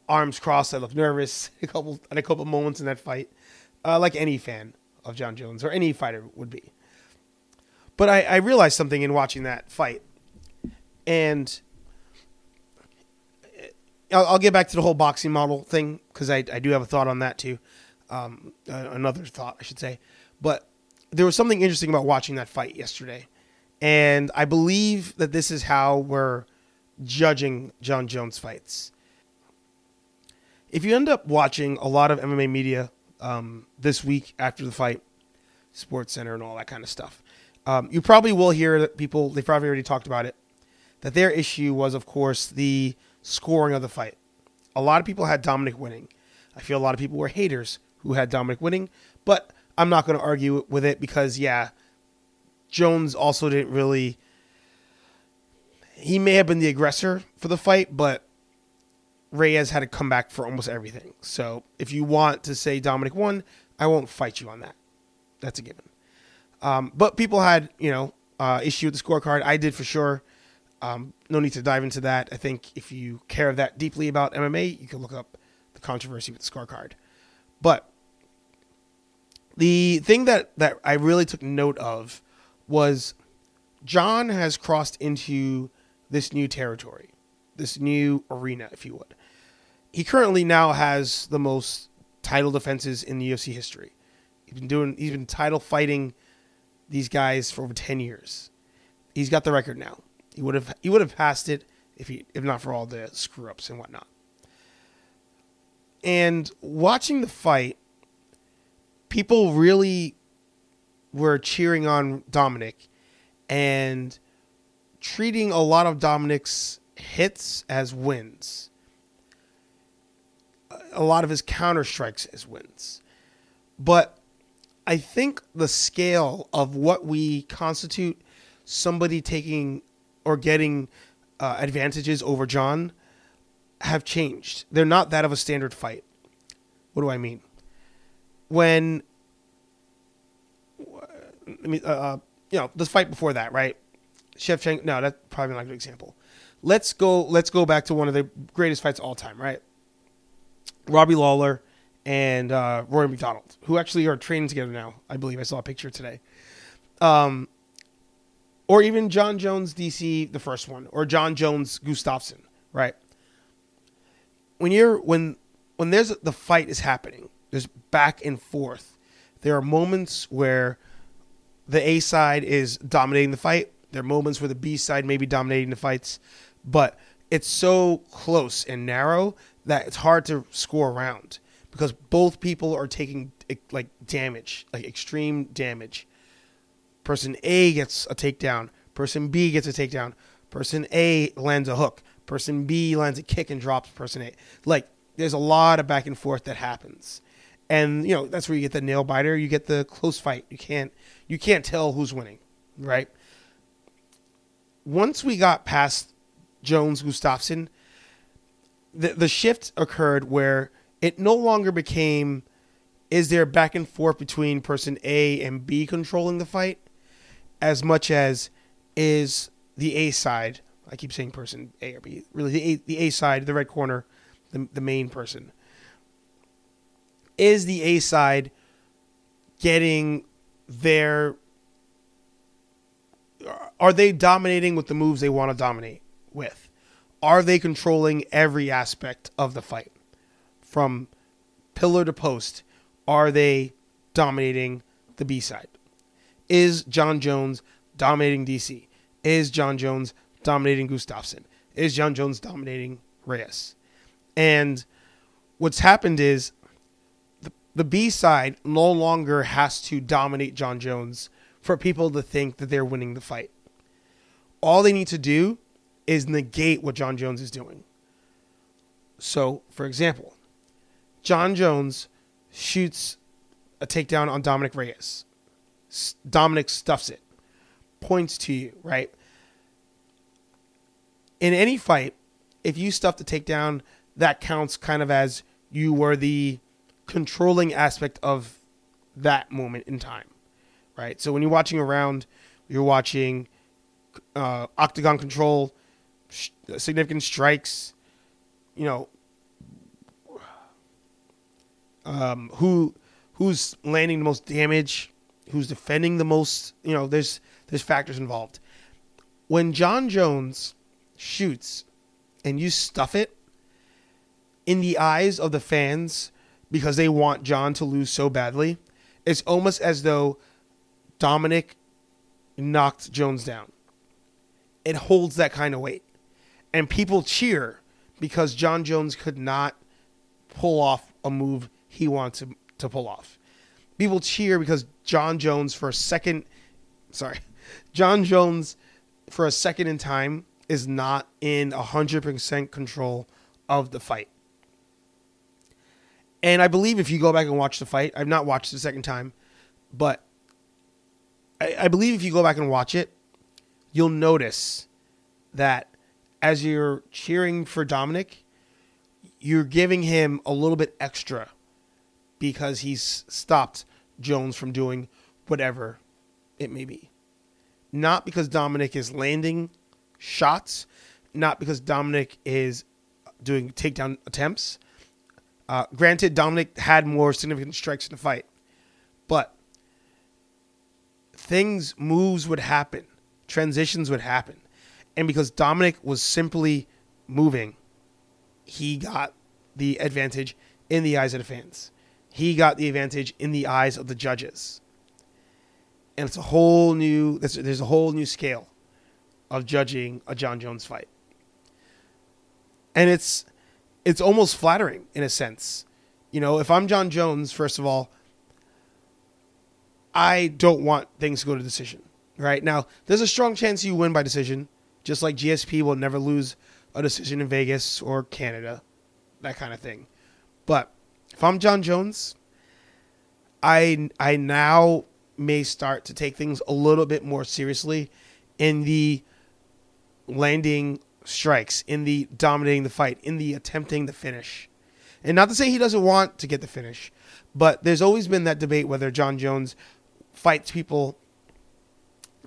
arms 0.07 0.39
crossed. 0.39 0.73
I 0.73 0.77
looked 0.77 0.95
nervous 0.95 1.49
a 1.61 1.67
couple 1.67 1.99
at 2.11 2.17
a 2.17 2.21
couple 2.21 2.45
moments 2.45 2.79
in 2.79 2.85
that 2.85 2.99
fight, 2.99 3.29
uh, 3.83 3.99
like 3.99 4.15
any 4.15 4.37
fan 4.37 4.73
of 5.03 5.15
Jon 5.15 5.35
Jones 5.35 5.63
or 5.63 5.69
any 5.69 5.93
fighter 5.93 6.23
would 6.35 6.49
be. 6.49 6.71
But 7.97 8.09
I, 8.09 8.23
I 8.23 8.35
realized 8.37 8.75
something 8.75 9.01
in 9.01 9.13
watching 9.13 9.43
that 9.43 9.71
fight, 9.71 10.01
and 11.07 11.61
I'll, 14.11 14.25
I'll, 14.25 14.39
get 14.39 14.51
back 14.51 14.67
to 14.69 14.75
the 14.75 14.81
whole 14.81 14.93
boxing 14.93 15.31
model 15.31 15.63
thing 15.63 16.01
because 16.11 16.29
I, 16.29 16.43
I 16.51 16.59
do 16.59 16.71
have 16.71 16.81
a 16.81 16.85
thought 16.85 17.07
on 17.07 17.19
that 17.19 17.37
too. 17.37 17.57
Um, 18.09 18.53
another 18.67 19.23
thought, 19.23 19.57
I 19.59 19.63
should 19.63 19.79
say. 19.79 19.99
But 20.41 20.67
there 21.15 21.25
was 21.25 21.35
something 21.35 21.61
interesting 21.61 21.89
about 21.89 22.05
watching 22.05 22.35
that 22.35 22.49
fight 22.49 22.75
yesterday. 22.75 23.27
And 23.81 24.31
I 24.35 24.45
believe 24.45 25.15
that 25.17 25.31
this 25.31 25.51
is 25.51 25.63
how 25.63 25.97
we're 25.97 26.45
judging 27.03 27.73
Jon 27.81 28.07
Jones 28.07 28.37
fights 28.37 28.91
if 30.75 30.83
you 30.83 30.93
end 30.93 31.07
up 31.07 31.25
watching 31.25 31.77
a 31.77 31.87
lot 31.87 32.11
of 32.11 32.19
MMA 32.19 32.49
media 32.49 32.91
um, 33.21 33.65
this 33.79 34.03
week 34.03 34.33
after 34.37 34.65
the 34.65 34.73
fight, 34.73 35.01
Sports 35.71 36.11
Center 36.11 36.33
and 36.33 36.43
all 36.43 36.57
that 36.57 36.67
kind 36.67 36.83
of 36.83 36.89
stuff, 36.89 37.23
um, 37.65 37.87
you 37.93 38.01
probably 38.01 38.33
will 38.33 38.51
hear 38.51 38.77
that 38.81 38.97
people 38.97 39.29
they 39.29 39.41
probably 39.41 39.69
already 39.69 39.83
talked 39.83 40.05
about 40.05 40.25
it. 40.25 40.35
That 40.99 41.13
their 41.13 41.31
issue 41.31 41.73
was, 41.73 41.93
of 41.93 42.05
course, 42.05 42.47
the 42.47 42.93
scoring 43.21 43.73
of 43.73 43.81
the 43.81 43.87
fight. 43.87 44.15
A 44.75 44.81
lot 44.81 44.99
of 44.99 45.05
people 45.05 45.25
had 45.25 45.41
Dominic 45.41 45.79
winning. 45.79 46.09
I 46.57 46.59
feel 46.59 46.77
a 46.77 46.83
lot 46.83 46.93
of 46.93 46.99
people 46.99 47.17
were 47.17 47.29
haters 47.29 47.79
who 47.99 48.13
had 48.13 48.29
Dominic 48.29 48.59
winning, 48.59 48.89
but 49.23 49.51
I'm 49.77 49.89
not 49.89 50.05
going 50.05 50.17
to 50.17 50.23
argue 50.23 50.65
with 50.69 50.85
it 50.85 50.99
because 50.99 51.37
yeah, 51.37 51.69
Jones 52.69 53.15
also 53.15 53.49
didn't 53.49 53.71
really. 53.71 54.17
He 55.93 56.19
may 56.19 56.33
have 56.33 56.47
been 56.47 56.59
the 56.59 56.67
aggressor 56.67 57.23
for 57.37 57.47
the 57.47 57.57
fight, 57.57 57.95
but 57.95 58.23
Reyes 59.31 59.69
had 59.69 59.79
to 59.79 59.87
come 59.87 60.09
back 60.09 60.29
for 60.29 60.45
almost 60.45 60.67
everything. 60.67 61.13
So 61.21 61.63
if 61.79 61.91
you 61.91 62.03
want 62.03 62.43
to 62.43 62.55
say 62.55 62.79
Dominic 62.79 63.15
won, 63.15 63.43
I 63.79 63.87
won't 63.87 64.09
fight 64.09 64.41
you 64.41 64.49
on 64.49 64.59
that. 64.59 64.75
That's 65.39 65.59
a 65.59 65.61
given. 65.61 65.83
Um, 66.61 66.91
but 66.95 67.17
people 67.17 67.41
had, 67.41 67.69
you 67.79 67.91
know, 67.91 68.13
uh, 68.39 68.59
issue 68.63 68.87
with 68.87 68.95
the 68.95 69.03
scorecard. 69.03 69.43
I 69.43 69.57
did 69.57 69.73
for 69.73 69.83
sure. 69.83 70.21
Um, 70.81 71.13
no 71.29 71.39
need 71.39 71.53
to 71.53 71.61
dive 71.61 71.83
into 71.83 72.01
that. 72.01 72.29
I 72.31 72.37
think 72.37 72.75
if 72.75 72.91
you 72.91 73.21
care 73.27 73.53
that 73.53 73.77
deeply 73.77 74.07
about 74.07 74.33
MMA, 74.33 74.79
you 74.79 74.87
can 74.87 74.99
look 74.99 75.13
up 75.13 75.37
the 75.73 75.79
controversy 75.79 76.31
with 76.31 76.41
the 76.41 76.49
scorecard. 76.49 76.91
But 77.61 77.89
the 79.57 79.99
thing 79.99 80.25
that, 80.25 80.51
that 80.57 80.77
I 80.83 80.93
really 80.93 81.25
took 81.25 81.41
note 81.41 81.77
of 81.77 82.21
was 82.67 83.13
Jon 83.83 84.29
has 84.29 84.57
crossed 84.57 84.97
into 85.01 85.69
this 86.09 86.33
new 86.33 86.47
territory, 86.47 87.09
this 87.55 87.79
new 87.79 88.23
arena, 88.29 88.69
if 88.71 88.85
you 88.85 88.95
would 88.95 89.15
he 89.95 90.03
currently 90.03 90.43
now 90.43 90.73
has 90.73 91.27
the 91.27 91.39
most 91.39 91.87
title 92.21 92.51
defenses 92.51 93.01
in 93.01 93.17
the 93.17 93.31
UFC 93.31 93.53
history. 93.53 93.93
He's 94.45 94.59
been 94.59 94.67
doing 94.67 94.93
he's 94.97 95.11
been 95.11 95.25
title 95.25 95.61
fighting 95.61 96.13
these 96.89 97.07
guys 97.07 97.49
for 97.49 97.63
over 97.63 97.73
10 97.73 98.01
years. 98.01 98.51
He's 99.13 99.29
got 99.29 99.45
the 99.45 99.53
record 99.53 99.77
now. 99.77 99.99
He 100.35 100.41
would 100.41 100.53
have 100.53 100.75
he 100.81 100.89
would 100.89 100.99
have 100.99 101.15
passed 101.15 101.47
it 101.47 101.63
if 101.95 102.09
he 102.09 102.25
if 102.33 102.43
not 102.43 102.59
for 102.59 102.73
all 102.73 102.85
the 102.85 103.07
screw 103.13 103.49
ups 103.49 103.69
and 103.69 103.79
whatnot. 103.79 104.05
And 106.03 106.51
watching 106.59 107.21
the 107.21 107.27
fight, 107.27 107.77
people 109.09 109.53
really 109.53 110.15
were 111.13 111.37
cheering 111.37 111.87
on 111.87 112.23
Dominic 112.29 112.87
and 113.49 114.17
treating 114.99 115.51
a 115.51 115.61
lot 115.61 115.85
of 115.85 115.99
Dominic's 115.99 116.79
hits 116.95 117.63
as 117.69 117.93
wins 117.93 118.69
a 120.95 121.03
lot 121.03 121.23
of 121.23 121.29
his 121.29 121.41
counter 121.41 121.83
strikes 121.83 122.25
as 122.27 122.47
wins. 122.47 123.01
But 123.77 124.17
I 124.87 124.97
think 124.97 125.41
the 125.53 125.67
scale 125.67 126.49
of 126.53 126.75
what 126.75 127.05
we 127.05 127.43
constitute 127.43 128.19
somebody 128.63 129.21
taking 129.21 129.81
or 130.23 130.37
getting 130.37 130.87
uh, 131.39 131.57
advantages 131.59 132.23
over 132.23 132.45
Jon 132.45 132.91
have 133.81 134.03
changed. 134.03 134.65
They're 134.71 134.85
not 134.85 135.09
that 135.11 135.25
of 135.25 135.31
a 135.31 135.35
standard 135.35 135.73
fight. 135.73 136.03
What 136.93 137.03
do 137.03 137.09
I 137.09 137.17
mean? 137.17 137.41
When 138.47 139.03
I 141.47 141.67
mean, 141.67 141.81
uh, 141.83 141.87
uh, 141.87 142.17
you 142.51 142.59
know, 142.59 142.71
the 142.75 142.85
fight 142.85 143.09
before 143.09 143.33
that, 143.33 143.51
right? 143.51 143.75
Shevchenko. 144.37 144.83
No, 144.83 145.01
that's 145.01 145.17
probably 145.29 145.55
not 145.55 145.61
a 145.61 145.65
good 145.65 145.73
example. 145.73 146.15
Let's 146.61 146.93
go. 146.93 147.23
Let's 147.23 147.49
go 147.49 147.65
back 147.65 147.85
to 147.85 147.93
one 147.93 148.07
of 148.07 148.13
the 148.13 148.29
greatest 148.53 148.81
fights 148.81 148.99
all 148.99 149.15
time, 149.15 149.41
right? 149.41 149.61
Robbie 150.87 151.15
Lawler 151.15 151.61
and 152.05 152.51
uh, 152.51 152.85
Rory 152.89 153.07
MacDonald, 153.07 153.57
who 153.63 153.77
actually 153.77 154.05
are 154.07 154.17
training 154.17 154.49
together 154.49 154.71
now. 154.71 154.95
I 155.09 155.17
believe 155.17 155.39
I 155.39 155.43
saw 155.43 155.59
a 155.59 155.63
picture 155.63 155.89
today. 155.89 156.19
Um, 157.01 157.47
or 158.67 158.81
even 158.81 159.09
Jon 159.09 159.37
Jones, 159.37 159.73
DC, 159.73 160.31
the 160.31 160.39
first 160.39 160.67
one, 160.67 160.87
or 160.91 161.05
Jon 161.05 161.35
Jones, 161.35 161.79
Gustafsson, 161.83 162.39
right? 162.73 162.95
When 164.57 164.71
you're 164.71 164.97
when 164.99 165.35
when 165.77 165.89
there's 165.89 166.09
the 166.09 166.31
fight 166.31 166.69
is 166.69 166.79
happening, 166.79 167.29
there's 167.55 167.67
back 167.67 168.25
and 168.25 168.41
forth. 168.41 168.97
There 169.39 169.55
are 169.55 169.61
moments 169.61 170.29
where 170.29 170.77
the 171.69 171.87
A 171.87 172.01
side 172.01 172.43
is 172.43 172.75
dominating 172.77 173.31
the 173.31 173.37
fight. 173.37 173.71
There 173.93 174.01
are 174.01 174.03
moments 174.03 174.41
where 174.41 174.49
the 174.49 174.55
B 174.55 174.75
side 174.75 175.05
may 175.05 175.15
be 175.15 175.25
dominating 175.25 175.69
the 175.69 175.77
fights, 175.77 176.19
but 176.65 176.99
it's 177.31 177.47
so 177.47 177.99
close 178.11 178.65
and 178.65 178.85
narrow 178.85 179.35
that 179.65 179.87
it's 179.87 179.95
hard 179.95 180.25
to 180.25 180.43
score 180.51 180.91
around 180.91 181.39
because 181.71 181.93
both 181.93 182.41
people 182.41 182.75
are 182.75 182.87
taking 182.87 183.31
eh, 183.49 183.55
like 183.71 183.87
damage, 184.05 184.67
like 184.73 184.83
extreme 184.83 185.45
damage. 185.45 186.07
Person 187.05 187.37
A 187.41 187.71
gets 187.71 188.05
a 188.09 188.15
takedown, 188.15 188.69
person 188.95 189.29
B 189.29 189.51
gets 189.51 189.65
a 189.65 189.71
takedown, 189.71 190.11
person 190.49 190.87
A 190.91 191.31
lands 191.37 191.69
a 191.69 191.77
hook, 191.77 192.03
person 192.25 192.65
B 192.65 192.97
lands 192.97 193.17
a 193.17 193.23
kick 193.23 193.49
and 193.49 193.61
drops 193.61 193.87
person 193.91 194.23
A. 194.23 194.33
Like 194.65 194.89
there's 195.15 195.31
a 195.31 195.37
lot 195.37 195.79
of 195.79 195.87
back 195.87 196.05
and 196.05 196.17
forth 196.17 196.43
that 196.43 196.57
happens. 196.57 197.21
And 197.69 198.07
you 198.07 198.13
know, 198.13 198.27
that's 198.27 198.47
where 198.47 198.55
you 198.55 198.61
get 198.61 198.73
the 198.73 198.81
nail 198.81 199.03
biter, 199.03 199.35
you 199.35 199.47
get 199.47 199.65
the 199.65 199.85
close 199.85 200.19
fight. 200.19 200.45
You 200.49 200.57
can't 200.57 200.91
you 201.27 201.39
can't 201.39 201.65
tell 201.65 201.93
who's 201.93 202.13
winning, 202.13 202.39
right? 202.77 203.09
Once 204.85 205.23
we 205.23 205.37
got 205.37 205.65
past 205.65 206.13
Jones 206.61 207.01
Gustafsson 207.01 207.69
the 208.95 209.09
the 209.09 209.27
shift 209.27 209.71
occurred 209.75 210.29
where 210.29 210.71
it 211.01 211.19
no 211.19 211.35
longer 211.35 211.71
became 211.71 212.43
is 213.11 213.29
there 213.29 213.45
back 213.45 213.75
and 213.75 213.87
forth 213.87 214.17
between 214.17 214.61
person 214.61 214.97
A 215.03 215.41
and 215.41 215.65
B 215.65 215.85
controlling 215.85 216.37
the 216.37 216.45
fight 216.45 216.79
as 217.61 217.83
much 217.83 218.09
as 218.09 218.49
is 218.95 219.51
the 219.77 219.95
A 219.95 220.11
side 220.11 220.61
I 220.89 220.95
keep 220.95 221.11
saying 221.11 221.31
person 221.31 221.73
A 221.81 221.95
or 221.95 221.99
B 221.99 222.23
really 222.33 222.51
the 222.51 222.63
A, 222.63 222.75
the 222.75 222.97
A 222.99 223.09
side 223.09 223.45
the 223.45 223.53
red 223.53 223.67
corner 223.67 224.05
the 224.51 224.67
the 224.73 224.81
main 224.81 225.09
person 225.09 225.51
is 227.37 227.65
the 227.65 227.81
A 227.81 227.99
side 227.99 228.51
getting 229.59 230.23
their 230.67 231.35
are 233.79 233.93
they 233.93 234.11
dominating 234.11 234.75
with 234.75 234.87
the 234.87 234.93
moves 234.93 235.21
they 235.21 235.29
want 235.29 235.51
to 235.51 235.57
dominate 235.57 236.01
with 236.33 236.69
are 237.21 237.41
they 237.41 237.57
controlling 237.57 238.23
every 238.31 238.69
aspect 238.69 239.31
of 239.37 239.53
the 239.55 239.61
fight 239.61 239.91
from 240.61 241.07
pillar 241.73 242.05
to 242.05 242.13
post? 242.13 242.61
Are 243.07 243.31
they 243.31 243.73
dominating 244.13 244.83
the 245.17 245.25
B 245.25 245.39
side? 245.39 245.67
Is 246.49 246.83
Jon 246.83 247.19
Jones 247.19 247.61
dominating 247.97 248.45
DC? 248.45 248.85
Is 249.23 249.49
Jon 249.49 249.77
Jones 249.77 250.13
dominating 250.43 250.87
Gustafsson? 250.87 251.45
Is 251.75 251.95
Jon 251.95 252.13
Jones 252.13 252.39
dominating 252.39 252.99
Reyes? 253.25 253.75
And 254.37 254.85
what's 255.57 255.79
happened 255.79 256.19
is 256.19 256.51
the, 257.75 257.83
B 257.83 258.09
side 258.09 258.55
no 258.63 258.89
longer 258.91 259.43
has 259.43 259.81
to 259.83 259.99
dominate 259.99 260.55
Jon 260.55 260.79
Jones 260.79 261.29
for 261.61 261.77
people 261.77 262.09
to 262.11 262.21
think 262.21 262.57
that 262.57 262.69
they're 262.69 262.85
winning 262.85 263.13
the 263.13 263.21
fight. 263.21 263.51
All 264.61 264.81
they 264.81 264.93
need 264.93 265.07
to 265.07 265.17
do 265.17 265.57
is 266.07 266.27
negate 266.27 266.83
what 266.83 266.95
Jon 266.95 267.17
Jones 267.17 267.41
is 267.41 267.51
doing. 267.51 267.83
So, 269.17 269.61
for 269.69 269.85
example, 269.85 270.35
Jon 271.23 271.55
Jones 271.55 272.07
shoots 272.51 273.17
a 273.81 273.87
takedown 273.87 274.29
on 274.29 274.41
Dominic 274.41 274.75
Reyes. 274.75 275.25
Dominic 276.29 276.69
stuffs 276.69 277.09
it, 277.09 277.21
points 277.99 278.37
to 278.39 278.53
you, 278.53 278.73
right? 278.83 279.11
In 281.39 281.53
any 281.53 281.77
fight, 281.77 282.13
if 282.63 282.77
you 282.77 282.91
stuff 282.91 283.17
the 283.17 283.23
takedown, 283.23 283.81
that 284.15 284.41
counts 284.41 284.77
kind 284.77 285.01
of 285.01 285.11
as 285.11 285.43
you 285.71 285.93
were 285.93 286.15
the 286.15 286.59
controlling 287.07 287.73
aspect 287.73 288.19
of 288.23 288.59
that 289.15 289.51
moment 289.51 289.87
in 289.87 289.99
time, 289.99 290.27
right? 290.97 291.19
So 291.21 291.31
when 291.31 291.41
you're 291.41 291.51
watching 291.51 291.79
around, 291.79 292.25
you're 292.67 292.83
watching 292.83 293.47
uh, 294.35 294.67
octagon 294.77 295.17
control, 295.17 295.73
sh- 296.29 296.49
significant 296.77 297.23
strikes, 297.23 297.93
you 298.75 298.85
know, 298.85 299.09
um, 302.05 302.49
who 302.55 302.93
who's 303.33 303.75
landing 303.83 304.19
the 304.19 304.25
most 304.25 304.45
damage, 304.45 305.11
who's 305.51 305.67
defending 305.67 306.17
the 306.17 306.25
most. 306.25 306.73
You 306.83 306.93
know, 306.93 307.07
there's 307.07 307.39
there's 307.67 307.81
factors 307.81 308.17
involved. 308.17 308.59
When 309.47 309.73
Jon 309.73 310.09
Jones 310.09 310.75
shoots 311.17 311.85
and 312.43 312.59
you 312.59 312.69
stuff 312.69 313.15
it 313.15 313.35
in 314.65 314.81
the 314.81 314.97
eyes 314.97 315.39
of 315.39 315.51
the 315.51 315.59
fans 315.59 316.31
because 316.71 316.95
they 316.95 317.09
want 317.09 317.43
Jon 317.43 317.73
to 317.75 317.85
lose 317.85 318.09
so 318.09 318.29
badly, 318.29 318.77
it's 319.25 319.41
almost 319.43 319.81
as 319.81 320.03
though 320.03 320.37
Dominic 321.19 321.75
knocked 322.57 323.11
Jones 323.11 323.43
down. 323.43 323.71
It 324.83 324.95
holds 324.95 325.35
that 325.35 325.51
kind 325.51 325.73
of 325.73 325.81
weight. 325.81 326.03
And 326.73 326.89
people 326.89 327.23
cheer 327.23 327.79
because 328.19 328.53
Jon 328.53 328.83
Jones 328.83 329.15
could 329.15 329.37
not 329.37 329.75
pull 330.49 330.79
off 330.79 331.13
a 331.23 331.29
move 331.29 331.69
he 331.87 332.07
wanted 332.07 332.49
to, 332.49 332.55
to 332.79 332.89
pull 332.89 333.07
off. 333.07 333.39
People 333.97 334.19
cheer 334.19 334.59
because 334.59 334.85
Jon 335.03 335.39
Jones 335.39 335.73
for 335.73 335.89
a 335.89 335.93
second, 335.93 336.43
sorry, 337.11 337.39
Jon 337.93 338.23
Jones 338.23 338.75
for 339.29 339.45
a 339.45 339.51
second 339.51 339.87
in 339.87 339.97
time 339.97 340.45
is 340.67 340.87
not 340.87 341.27
in 341.41 341.71
100% 341.71 342.71
control 342.71 343.27
of 343.69 343.91
the 343.91 343.99
fight. 343.99 344.27
And 346.45 346.61
I 346.61 346.67
believe 346.67 346.99
if 346.99 347.09
you 347.09 347.17
go 347.17 347.33
back 347.33 347.47
and 347.47 347.57
watch 347.57 347.79
the 347.79 347.87
fight, 347.87 348.13
I've 348.15 348.27
not 348.27 348.45
watched 348.45 348.71
the 348.71 348.77
second 348.77 349.01
time, 349.01 349.33
but 349.91 350.21
I, 351.59 351.75
I 351.79 351.87
believe 351.87 352.13
if 352.13 352.21
you 352.21 352.31
go 352.31 352.43
back 352.43 352.57
and 352.57 352.69
watch 352.69 352.93
it, 352.93 353.09
you'll 353.91 354.09
notice 354.09 354.87
that 355.55 355.87
as 356.43 356.63
you're 356.63 357.01
cheering 357.09 357.65
for 357.65 357.83
Dominic, 357.83 358.43
you're 359.39 359.63
giving 359.63 360.03
him 360.03 360.39
a 360.45 360.53
little 360.53 360.75
bit 360.75 360.95
extra 360.99 361.49
because 362.37 362.81
he's 362.81 363.25
stopped 363.27 363.85
Jones 364.19 364.55
from 364.55 364.71
doing 364.71 365.07
whatever 365.47 365.97
it 366.59 366.69
may 366.69 366.85
be. 366.85 367.09
Not 367.91 368.23
because 368.23 368.47
Dominic 368.47 368.95
is 368.95 369.11
landing 369.11 369.71
shots, 370.19 370.85
not 371.33 371.59
because 371.59 371.79
Dominic 371.79 372.37
is 372.45 372.83
doing 373.41 373.71
takedown 373.71 374.19
attempts. 374.27 374.77
Uh, 375.67 375.85
granted, 375.95 376.35
Dominic 376.35 376.77
had 376.77 377.07
more 377.07 377.33
significant 377.33 377.73
strikes 377.73 378.07
in 378.07 378.11
the 378.11 378.17
fight, 378.17 378.45
but 379.27 379.55
things, 381.33 381.95
moves 381.97 382.47
would 382.47 382.59
happen, 382.59 383.05
transitions 383.47 384.09
would 384.09 384.21
happen. 384.21 384.57
And 385.17 385.27
because 385.27 385.49
Dominic 385.49 385.97
was 386.03 386.21
simply 386.21 386.87
moving, 387.27 387.75
he 388.63 388.97
got 388.97 389.33
the 389.75 389.97
advantage 389.97 390.55
in 390.89 391.03
the 391.03 391.17
eyes 391.17 391.33
of 391.33 391.39
the 391.39 391.45
fans 391.45 391.91
he 392.35 392.53
got 392.53 392.75
the 392.75 392.89
advantage 392.89 393.33
in 393.39 393.53
the 393.53 393.65
eyes 393.65 393.95
of 393.95 394.07
the 394.07 394.13
judges. 394.13 394.81
And 396.17 396.27
it's 396.27 396.35
a 396.35 396.41
whole 396.41 396.93
new 396.93 397.39
there's, 397.39 397.53
there's 397.53 397.79
a 397.79 397.85
whole 397.85 398.11
new 398.11 398.25
scale 398.25 398.67
of 399.49 399.65
judging 399.65 400.21
a 400.27 400.35
Jon 400.35 400.59
Jones 400.59 400.83
fight. 400.83 401.07
And 402.93 403.09
it's 403.09 403.45
it's 404.05 404.21
almost 404.21 404.55
flattering 404.55 405.07
in 405.13 405.23
a 405.23 405.29
sense. 405.29 405.85
You 406.31 406.39
know, 406.39 406.59
if 406.59 406.69
I'm 406.69 406.87
Jon 406.87 407.09
Jones, 407.09 407.51
first 407.51 407.79
of 407.79 407.85
all, 407.85 408.09
I 410.13 410.47
don't 410.47 410.83
want 410.83 411.09
things 411.19 411.41
to 411.41 411.47
go 411.47 411.55
to 411.55 411.63
decision. 411.63 412.01
Right? 412.37 412.63
Now, 412.63 412.87
there's 413.05 413.21
a 413.21 413.27
strong 413.27 413.55
chance 413.55 413.83
you 413.83 413.95
win 413.95 414.13
by 414.13 414.21
decision, 414.21 414.67
just 415.03 415.23
like 415.23 415.35
GSP 415.35 415.81
will 415.81 415.95
never 415.95 416.19
lose 416.19 416.55
a 416.93 417.01
decision 417.01 417.41
in 417.41 417.47
Vegas 417.47 418.01
or 418.01 418.23
Canada, 418.23 418.81
that 419.41 419.55
kind 419.55 419.73
of 419.73 419.79
thing. 419.79 420.07
But 420.65 420.91
if 421.33 421.43
I'm 421.43 421.59
Jon 421.59 421.81
Jones, 421.81 422.35
I 423.63 424.09
I 424.19 424.35
now 424.35 425.05
may 425.37 425.63
start 425.63 426.05
to 426.05 426.13
take 426.13 426.35
things 426.35 426.61
a 426.67 426.73
little 426.73 427.05
bit 427.05 427.23
more 427.23 427.43
seriously 427.43 428.09
in 428.57 428.83
the 428.83 429.23
landing 430.27 430.99
strikes, 431.25 431.83
in 431.87 432.03
the 432.03 432.27
dominating 432.35 432.83
the 432.83 432.89
fight, 432.89 433.19
in 433.23 433.37
the 433.37 433.53
attempting 433.53 434.05
the 434.05 434.13
finish. 434.13 434.69
And 435.23 435.35
not 435.35 435.49
to 435.49 435.55
say 435.55 435.69
he 435.69 435.77
doesn't 435.77 436.03
want 436.03 436.37
to 436.39 436.47
get 436.47 436.61
the 436.61 436.67
finish, 436.67 437.11
but 437.53 437.83
there's 437.83 438.01
always 438.01 438.27
been 438.27 438.43
that 438.43 438.59
debate 438.59 438.87
whether 438.87 439.09
Jon 439.11 439.37
Jones 439.37 439.75
fights 440.33 440.71
people 440.71 441.17